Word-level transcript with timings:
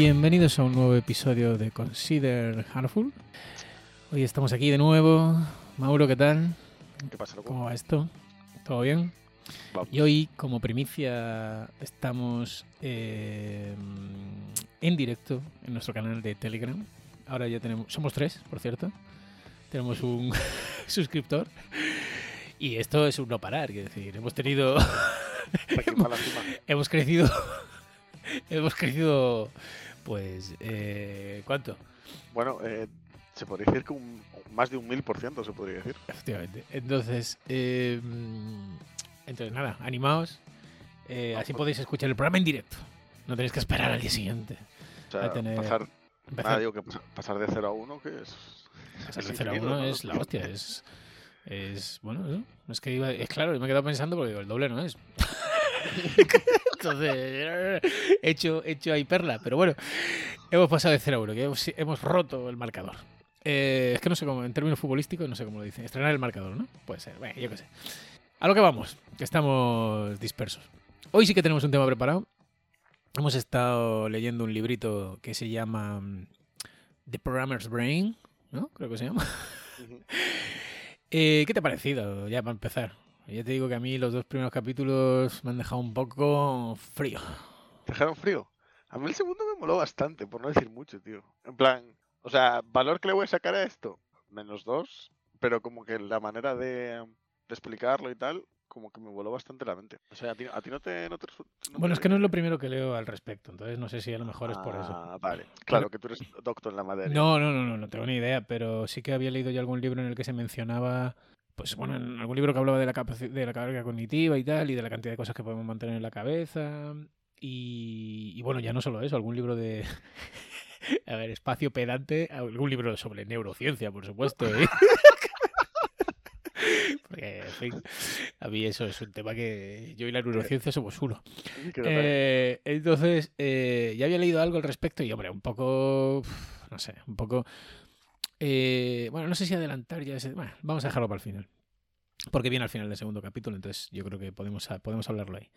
Bienvenidos 0.00 0.56
a 0.60 0.62
un 0.62 0.74
nuevo 0.74 0.94
episodio 0.94 1.58
de 1.58 1.72
Consider 1.72 2.64
Harmful. 2.72 3.12
Hoy 4.12 4.22
estamos 4.22 4.52
aquí 4.52 4.70
de 4.70 4.78
nuevo. 4.78 5.36
Mauro, 5.76 6.06
¿qué 6.06 6.14
tal? 6.14 6.54
¿Qué 7.10 7.18
pasa, 7.18 7.34
loco? 7.34 7.48
¿Cómo 7.48 7.64
va 7.64 7.74
esto? 7.74 8.08
¿Todo 8.64 8.82
bien? 8.82 9.12
Vamos. 9.74 9.88
Y 9.90 10.00
hoy, 10.00 10.28
como 10.36 10.60
primicia, 10.60 11.68
estamos 11.80 12.64
eh, 12.80 13.74
en 14.80 14.96
directo 14.96 15.42
en 15.66 15.72
nuestro 15.72 15.92
canal 15.92 16.22
de 16.22 16.36
Telegram. 16.36 16.86
Ahora 17.26 17.48
ya 17.48 17.58
tenemos, 17.58 17.92
somos 17.92 18.12
tres, 18.12 18.40
por 18.48 18.60
cierto. 18.60 18.92
Tenemos 19.68 20.00
un 20.04 20.32
suscriptor. 20.86 21.48
Y 22.60 22.76
esto 22.76 23.04
es 23.08 23.18
un 23.18 23.28
no 23.28 23.40
parar, 23.40 23.72
quiero 23.72 23.88
decir, 23.88 24.16
hemos 24.16 24.32
tenido, 24.32 24.76
hemos 26.68 26.88
crecido, 26.88 27.28
hemos 28.48 28.76
crecido, 28.76 29.50
pues, 30.08 30.54
eh, 30.58 31.42
¿cuánto? 31.44 31.76
Bueno, 32.32 32.58
eh, 32.64 32.86
se 33.34 33.44
podría 33.44 33.66
decir 33.66 33.84
que 33.84 33.92
un, 33.92 34.22
más 34.54 34.70
de 34.70 34.78
un 34.78 34.88
mil 34.88 35.02
por 35.02 35.18
ciento 35.20 35.44
se 35.44 35.52
podría 35.52 35.76
decir. 35.76 35.94
Efectivamente. 36.08 36.64
Entonces, 36.70 37.36
eh, 37.46 38.00
entonces 39.26 39.52
nada, 39.52 39.76
animaos. 39.80 40.40
Eh, 41.10 41.36
así 41.36 41.52
podéis 41.52 41.78
escuchar 41.78 42.08
el 42.08 42.16
programa 42.16 42.38
en 42.38 42.44
directo. 42.44 42.78
No 43.26 43.36
tenéis 43.36 43.52
que 43.52 43.58
esperar 43.58 43.92
al 43.92 44.00
día 44.00 44.08
siguiente. 44.10 44.56
O 45.08 45.10
sea, 45.12 45.26
A 45.26 45.32
tener- 45.34 45.56
pasar, 45.56 45.86
Empezar 46.26 46.44
nada, 46.52 46.58
digo 46.58 46.72
que 46.72 46.80
pas- 46.82 47.00
pasar 47.14 47.38
de 47.38 47.46
0 47.46 47.68
a 47.68 47.72
1, 47.72 48.00
que 48.00 48.08
es. 48.22 48.34
pasar 49.06 49.24
de 49.24 49.30
es 49.32 49.36
0 49.38 49.50
a 49.50 49.54
infinito, 49.56 49.74
1 49.74 49.82
¿no? 49.82 49.88
es 49.88 50.04
la 50.04 50.14
hostia. 50.14 50.46
Es, 50.46 50.84
es 51.44 51.98
bueno, 52.02 52.26
eso. 52.26 52.42
Es 52.68 52.80
que 52.80 52.92
iba, 52.92 53.10
es 53.10 53.28
claro, 53.28 53.52
me 53.52 53.58
he 53.66 53.68
quedado 53.68 53.84
pensando 53.84 54.16
porque 54.16 54.28
digo, 54.30 54.40
el 54.40 54.48
doble 54.48 54.70
no 54.70 54.80
es. 54.82 54.96
Entonces, 56.80 57.14
he 57.14 57.80
hecho, 58.30 58.62
he 58.64 58.72
hecho 58.72 58.92
ahí 58.92 59.04
perla. 59.04 59.40
Pero 59.42 59.56
bueno, 59.56 59.74
hemos 60.50 60.68
pasado 60.68 60.92
de 60.92 60.98
0 60.98 61.16
a 61.16 61.20
1, 61.20 61.34
que 61.34 61.42
hemos, 61.44 61.68
hemos 61.76 62.02
roto 62.02 62.48
el 62.48 62.56
marcador. 62.56 62.96
Eh, 63.44 63.92
es 63.94 64.00
que 64.00 64.08
no 64.08 64.16
sé 64.16 64.26
cómo, 64.26 64.44
en 64.44 64.52
términos 64.52 64.78
futbolísticos, 64.78 65.28
no 65.28 65.34
sé 65.34 65.44
cómo 65.44 65.58
lo 65.58 65.64
dicen. 65.64 65.84
Estrenar 65.84 66.12
el 66.12 66.18
marcador, 66.18 66.56
¿no? 66.56 66.66
Puede 66.84 67.00
ser. 67.00 67.16
Bueno, 67.18 67.40
yo 67.40 67.48
qué 67.50 67.56
sé. 67.56 67.64
A 68.40 68.46
lo 68.46 68.54
que 68.54 68.60
vamos, 68.60 68.96
que 69.16 69.24
estamos 69.24 70.18
dispersos. 70.20 70.62
Hoy 71.10 71.26
sí 71.26 71.34
que 71.34 71.42
tenemos 71.42 71.64
un 71.64 71.70
tema 71.70 71.86
preparado. 71.86 72.26
Hemos 73.16 73.34
estado 73.34 74.08
leyendo 74.08 74.44
un 74.44 74.54
librito 74.54 75.18
que 75.22 75.34
se 75.34 75.48
llama 75.48 76.00
mm, 76.00 76.26
The 77.10 77.18
Programmer's 77.18 77.68
Brain, 77.68 78.16
¿no? 78.52 78.68
Creo 78.68 78.90
que 78.90 78.98
se 78.98 79.04
llama. 79.04 79.26
Eh, 81.10 81.44
¿Qué 81.46 81.54
te 81.54 81.60
ha 81.60 81.62
parecido, 81.62 82.28
ya 82.28 82.42
para 82.42 82.50
empezar? 82.50 82.92
Ya 83.28 83.44
te 83.44 83.52
digo 83.52 83.68
que 83.68 83.74
a 83.74 83.80
mí 83.80 83.98
los 83.98 84.12
dos 84.12 84.24
primeros 84.24 84.50
capítulos 84.52 85.44
me 85.44 85.50
han 85.50 85.58
dejado 85.58 85.80
un 85.80 85.92
poco 85.92 86.76
frío. 86.76 87.20
¿Te 87.84 87.92
dejaron 87.92 88.16
frío? 88.16 88.50
A 88.88 88.98
mí 88.98 89.06
el 89.06 89.14
segundo 89.14 89.44
me 89.52 89.60
moló 89.60 89.76
bastante, 89.76 90.26
por 90.26 90.40
no 90.40 90.48
decir 90.48 90.70
mucho, 90.70 90.98
tío. 91.00 91.22
En 91.44 91.54
plan, 91.56 91.84
o 92.22 92.30
sea, 92.30 92.62
valor 92.64 93.00
que 93.00 93.08
le 93.08 93.14
voy 93.14 93.24
a 93.24 93.28
sacar 93.28 93.54
a 93.54 93.62
esto, 93.64 94.00
menos 94.30 94.64
dos, 94.64 95.10
pero 95.40 95.60
como 95.60 95.84
que 95.84 95.98
la 95.98 96.20
manera 96.20 96.54
de, 96.56 96.96
de 97.00 97.06
explicarlo 97.50 98.10
y 98.10 98.14
tal, 98.16 98.44
como 98.66 98.90
que 98.90 99.00
me 99.00 99.10
voló 99.10 99.30
bastante 99.30 99.66
la 99.66 99.76
mente. 99.76 99.98
O 100.10 100.14
sea, 100.14 100.32
a 100.32 100.34
ti, 100.34 100.46
a 100.50 100.60
ti 100.62 100.70
no 100.70 100.80
te. 100.80 101.08
No 101.10 101.18
te 101.18 101.26
resu- 101.26 101.46
no 101.72 101.78
Bueno, 101.80 101.92
es 101.94 102.00
que 102.00 102.08
no 102.08 102.14
es 102.16 102.22
lo 102.22 102.30
primero 102.30 102.58
que 102.58 102.70
leo 102.70 102.94
al 102.94 103.06
respecto, 103.06 103.50
entonces 103.50 103.78
no 103.78 103.90
sé 103.90 104.00
si 104.00 104.12
a 104.14 104.18
lo 104.18 104.24
mejor 104.24 104.50
es 104.50 104.58
por 104.58 104.74
eso. 104.74 104.92
Ah, 104.94 105.18
vale. 105.20 105.44
Claro, 105.66 105.90
que 105.90 105.98
tú 105.98 106.08
eres 106.08 106.20
doctor 106.42 106.72
en 106.72 106.76
la 106.76 106.84
materia. 106.84 107.14
No, 107.14 107.38
no, 107.38 107.52
no, 107.52 107.62
no, 107.64 107.76
no 107.76 107.88
tengo 107.90 108.06
ni 108.06 108.16
idea, 108.16 108.40
pero 108.40 108.86
sí 108.86 109.02
que 109.02 109.12
había 109.12 109.30
leído 109.30 109.50
yo 109.50 109.60
algún 109.60 109.82
libro 109.82 110.00
en 110.00 110.06
el 110.08 110.14
que 110.14 110.24
se 110.24 110.32
mencionaba, 110.32 111.14
pues 111.58 111.76
bueno, 111.76 111.96
en 111.96 112.20
algún 112.20 112.36
libro 112.36 112.54
que 112.54 112.60
hablaba 112.60 112.78
de 112.78 112.86
la, 112.86 112.92
de 112.92 113.46
la 113.46 113.52
carga 113.52 113.82
cognitiva 113.82 114.38
y 114.38 114.44
tal, 114.44 114.70
y 114.70 114.76
de 114.76 114.82
la 114.82 114.88
cantidad 114.88 115.12
de 115.12 115.16
cosas 115.16 115.34
que 115.34 115.42
podemos 115.42 115.64
mantener 115.64 115.96
en 115.96 116.02
la 116.02 116.10
cabeza. 116.10 116.94
Y, 117.40 118.32
y 118.36 118.42
bueno, 118.42 118.60
ya 118.60 118.72
no 118.72 118.80
solo 118.80 119.02
eso, 119.02 119.16
algún 119.16 119.34
libro 119.34 119.56
de... 119.56 119.84
A 121.06 121.16
ver, 121.16 121.30
espacio 121.30 121.72
pedante, 121.72 122.28
algún 122.30 122.70
libro 122.70 122.96
sobre 122.96 123.26
neurociencia, 123.26 123.90
por 123.90 124.06
supuesto. 124.06 124.46
¿eh? 124.46 124.68
Porque, 127.08 127.40
en 127.40 127.48
fin, 127.48 127.82
a 128.38 128.48
mí 128.48 128.64
eso 128.64 128.84
es 128.84 129.00
un 129.00 129.12
tema 129.12 129.34
que 129.34 129.94
yo 129.96 130.06
y 130.06 130.12
la 130.12 130.22
neurociencia 130.22 130.70
somos 130.70 131.02
uno. 131.02 131.22
Eh, 131.84 132.60
entonces, 132.64 133.32
eh, 133.36 133.96
ya 133.98 134.06
había 134.06 134.18
leído 134.18 134.40
algo 134.40 134.58
al 134.58 134.62
respecto 134.62 135.02
y, 135.02 135.12
hombre, 135.12 135.28
un 135.28 135.40
poco. 135.40 136.22
No 136.70 136.78
sé, 136.78 136.94
un 137.06 137.16
poco. 137.16 137.44
Eh, 138.40 139.08
bueno, 139.12 139.28
no 139.28 139.34
sé 139.34 139.46
si 139.46 139.54
adelantar 139.54 140.02
ya 140.02 140.16
ese. 140.16 140.32
Bueno, 140.32 140.52
vamos 140.62 140.84
a 140.84 140.88
dejarlo 140.88 141.08
para 141.08 141.16
el 141.16 141.22
final. 141.22 141.48
Porque 142.30 142.50
viene 142.50 142.64
al 142.64 142.68
final 142.68 142.88
del 142.88 142.96
segundo 142.96 143.22
capítulo, 143.22 143.56
entonces 143.56 143.88
yo 143.92 144.04
creo 144.04 144.18
que 144.18 144.32
podemos, 144.32 144.68
podemos 144.82 145.08
hablarlo 145.08 145.38
ahí. 145.38 145.50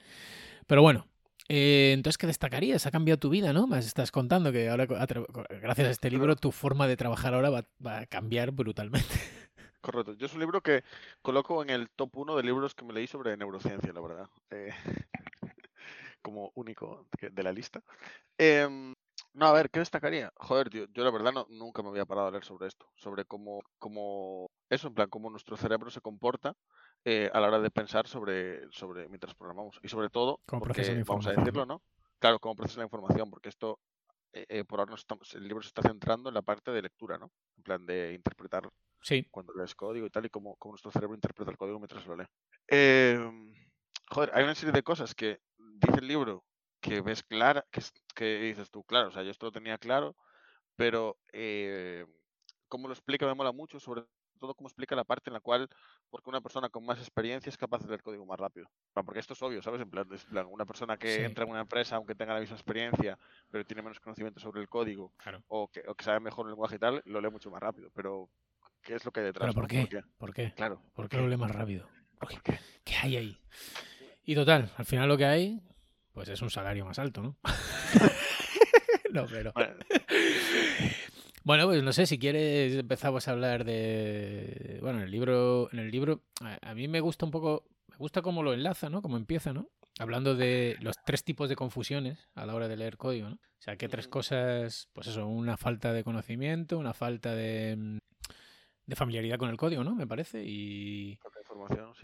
Pero 0.68 0.82
bueno, 0.82 1.08
eh, 1.50 1.92
entonces, 1.94 2.18
¿qué 2.18 2.28
destacarías? 2.28 2.86
Ha 2.86 2.92
cambiado 2.92 3.20
tu 3.20 3.30
vida, 3.30 3.52
¿no? 3.52 3.68
Me 3.68 3.80
estás 3.80 4.12
contando 4.12 4.52
que 4.52 4.70
ahora, 4.70 4.86
gracias 4.86 5.88
a 5.88 5.92
este 5.92 6.12
libro, 6.12 6.36
tu 6.36 6.52
forma 6.52 6.88
de 6.88 6.98
trabajar 6.98 7.34
ahora 7.34 7.50
va, 7.50 7.66
va 7.86 8.00
a 8.00 8.06
cambiar 8.06 8.52
brutalmente. 8.52 9.10
Correcto. 9.82 10.14
Yo 10.14 10.28
es 10.28 10.34
un 10.34 10.40
libro 10.40 10.62
que 10.62 10.84
coloco 11.22 11.64
en 11.64 11.72
el 11.72 11.90
top 11.90 12.16
1 12.16 12.36
de 12.38 12.44
libros 12.44 12.76
que 12.76 12.86
me 12.86 12.94
leí 12.94 13.08
sobre 13.08 13.36
neurociencia, 13.36 13.92
la 13.92 14.02
verdad. 14.02 14.30
Eh, 14.52 14.72
como 16.22 16.52
único 16.56 17.08
de 17.20 17.44
la 17.44 17.52
lista. 17.52 17.82
Em, 18.38 18.94
no, 19.34 19.46
a 19.48 19.54
ver, 19.54 19.70
¿qué 19.70 19.80
destacaría? 19.80 20.32
Joder, 20.36 20.70
tío, 20.70 20.86
yo 20.94 21.04
la 21.04 21.12
verdad 21.12 21.32
no, 21.32 21.46
nunca 21.50 21.82
me 21.82 21.90
había 21.90 22.06
parado 22.06 22.28
a 22.28 22.32
leer 22.32 22.44
sobre 22.44 22.68
esto. 22.68 22.92
Sobre 22.96 23.26
cómo, 23.26 23.62
cómo 23.80 24.48
eso, 24.70 24.88
en 24.90 24.94
plan, 24.94 25.10
cómo 25.10 25.30
nuestro 25.30 25.56
cerebro 25.58 25.90
se 25.90 26.02
comporta 26.02 26.54
eh, 27.06 27.30
a 27.34 27.40
la 27.40 27.48
hora 27.48 27.60
de 27.60 27.72
pensar 27.72 28.08
sobre, 28.08 28.70
sobre 28.72 29.08
mientras 29.08 29.34
programamos. 29.36 29.80
Y 29.84 29.88
sobre 29.88 30.10
todo, 30.10 30.42
procesa 30.60 30.94
porque, 30.94 31.04
vamos 31.06 31.28
a 31.28 31.32
decirlo, 31.32 31.66
¿no? 31.66 31.82
Claro, 32.20 32.40
cómo 32.40 32.56
procesa 32.56 32.80
la 32.82 32.86
información, 32.86 33.30
porque 33.30 33.50
esto, 33.50 33.80
eh, 34.34 34.46
eh, 34.50 34.64
por 34.66 34.80
ahora, 34.80 34.96
estamos- 34.96 35.34
el 35.36 35.48
libro 35.48 35.62
se 35.64 35.70
está 35.70 35.82
centrando 35.84 36.30
en 36.30 36.36
la 36.36 36.42
parte 36.44 36.72
de 36.72 36.82
lectura, 36.82 37.18
¿no? 37.18 37.32
En 37.58 37.64
plan, 37.64 37.86
de 37.86 38.14
interpretar 38.14 38.70
Sí, 39.02 39.32
cuando 39.32 39.54
lees 39.54 39.76
código 39.76 40.06
y 40.08 40.10
tal, 40.10 40.26
y 40.26 40.30
cómo, 40.30 40.56
cómo 40.58 40.74
nuestro 40.74 40.92
cerebro 40.92 41.16
interpreta 41.16 41.52
el 41.52 41.58
código 41.58 41.80
mientras 41.80 42.06
lo 42.08 42.16
lee. 42.18 42.26
Em, 42.68 43.54
joder, 44.10 44.32
hay 44.34 44.44
una 44.44 44.56
serie 44.56 44.74
de 44.74 44.84
cosas 44.84 45.16
que 45.16 45.40
dice 45.58 46.00
el 46.00 46.08
libro 46.08 46.46
que 46.82 47.02
ves 47.02 47.24
clara, 47.24 47.66
que, 47.72 47.82
que 48.16 48.40
dices 48.40 48.70
tú, 48.72 48.84
claro, 48.84 49.10
o 49.10 49.12
sea, 49.12 49.24
yo 49.24 49.32
esto 49.32 49.46
lo 49.46 49.52
tenía 49.52 49.78
claro, 49.78 50.16
pero 50.76 51.18
eh, 51.32 52.06
cómo 52.68 52.88
lo 52.88 52.94
explica 52.94 53.26
me 53.26 53.36
mola 53.36 53.52
mucho, 53.52 53.80
sobre 53.80 54.04
todo 54.40 54.56
cómo 54.56 54.68
explica 54.68 54.96
la 54.96 55.04
parte 55.04 55.30
en 55.30 55.36
la 55.36 55.40
cual, 55.40 55.70
porque 56.10 56.30
una 56.30 56.42
persona 56.42 56.70
con 56.70 56.84
más 56.84 56.98
experiencia 56.98 57.50
es 57.52 57.58
capaz 57.58 57.84
de 57.84 57.90
leer 57.90 58.02
código 58.02 58.26
más 58.26 58.40
rápido. 58.40 58.68
Porque 58.94 59.20
esto 59.20 59.34
es 59.34 59.42
obvio, 59.44 59.62
¿sabes? 59.62 59.82
En 59.82 59.90
plan, 59.92 60.08
es 60.12 60.24
en 60.24 60.30
plan, 60.32 60.48
una 60.50 60.66
persona 60.66 60.98
que 60.98 61.18
Sí. 61.18 61.22
entra 61.22 61.44
en 61.44 61.52
una 61.52 61.62
empresa, 61.62 61.96
aunque 61.98 62.16
tenga 62.16 62.34
la 62.34 62.40
misma 62.40 62.56
experiencia, 62.56 63.20
pero 63.52 63.64
tiene 63.66 63.84
menos 63.84 64.00
conocimiento 64.00 64.40
sobre 64.40 64.62
el 64.62 64.68
código, 64.68 65.14
claro. 65.18 65.44
o 65.48 65.68
que, 65.68 65.84
o 65.88 65.94
que 65.94 66.04
sabe 66.04 66.20
mejor 66.20 66.48
el 66.48 66.54
lenguaje 66.54 66.78
y 66.78 66.80
tal, 66.80 67.04
lo 67.06 67.22
lee 67.22 67.30
mucho 67.30 67.52
más 67.52 67.62
rápido. 67.62 67.92
Pero, 67.94 68.30
¿qué 68.82 68.96
es 68.96 69.06
lo 69.06 69.12
que 69.12 69.20
hay 69.20 69.28
detrás? 69.28 69.54
¿Pero 69.54 69.54
por 69.54 69.72
no? 69.72 69.88
qué? 69.88 70.04
¿Por 70.18 70.34
qué? 70.34 70.54
Claro. 70.56 70.82
¿Por 70.94 71.08
qué 71.08 71.18
lo 71.18 71.28
lee 71.28 71.38
más 71.38 71.52
rápido? 71.52 71.88
¿Por 72.20 72.30
qué? 72.30 72.36
¿Por 72.36 72.44
qué? 72.44 72.60
¿Qué 72.84 72.96
hay 72.96 73.18
ahí? 73.18 73.38
Y 74.24 74.34
total, 74.34 74.72
al 74.76 74.86
final 74.86 75.08
lo 75.08 75.18
que 75.18 75.26
hay, 75.26 75.62
pues 76.14 76.30
es 76.30 76.42
un 76.42 76.50
salario 76.50 76.86
más 76.86 77.00
alto, 77.00 77.22
¿no? 77.22 77.38
no, 79.14 79.26
pero. 79.28 79.52
Bueno, 79.54 79.76
Bueno, 81.44 81.66
pues 81.66 81.82
no 81.82 81.92
sé, 81.92 82.06
si 82.06 82.20
quieres 82.20 82.76
empezamos 82.76 83.28
a 83.28 83.32
hablar 83.32 83.66
de. 83.66 84.78
Bueno, 84.82 85.00
en 85.00 85.06
el 85.06 85.12
libro. 85.12 85.70
En 85.72 85.80
el 85.80 85.90
libro. 85.90 86.24
A, 86.42 86.70
a 86.70 86.76
mí 86.76 86.88
me 86.88 87.00
gusta 87.00 87.26
un 87.26 87.32
poco. 87.32 87.66
Me 87.88 87.98
gusta 87.98 88.22
cómo 88.22 88.44
lo 88.44 88.54
enlaza, 88.54 88.90
¿no? 88.90 89.02
Cómo 89.02 89.18
empieza, 89.18 89.52
¿no? 89.52 89.70
Hablando 90.00 90.36
de 90.36 90.78
los 90.82 90.96
tres 91.06 91.24
tipos 91.24 91.50
de 91.50 91.56
confusiones 91.56 92.30
a 92.36 92.46
la 92.46 92.56
hora 92.56 92.68
de 92.68 92.78
leer 92.78 92.98
código, 92.98 93.30
¿no? 93.30 93.36
O 93.36 93.62
sea, 93.62 93.76
que 93.76 93.90
tres 93.90 94.08
cosas. 94.08 94.88
Pues 94.94 95.08
eso, 95.08 95.26
una 95.28 95.58
falta 95.58 95.94
de 95.94 96.04
conocimiento, 96.04 96.78
una 96.78 96.94
falta 96.94 97.34
de. 97.34 97.76
mm, 97.76 97.98
de 98.86 98.96
familiaridad 98.96 99.38
con 99.38 99.50
el 99.50 99.58
código, 99.58 99.84
¿no? 99.84 99.96
Me 99.96 100.06
parece. 100.06 100.44
Y 100.46 101.18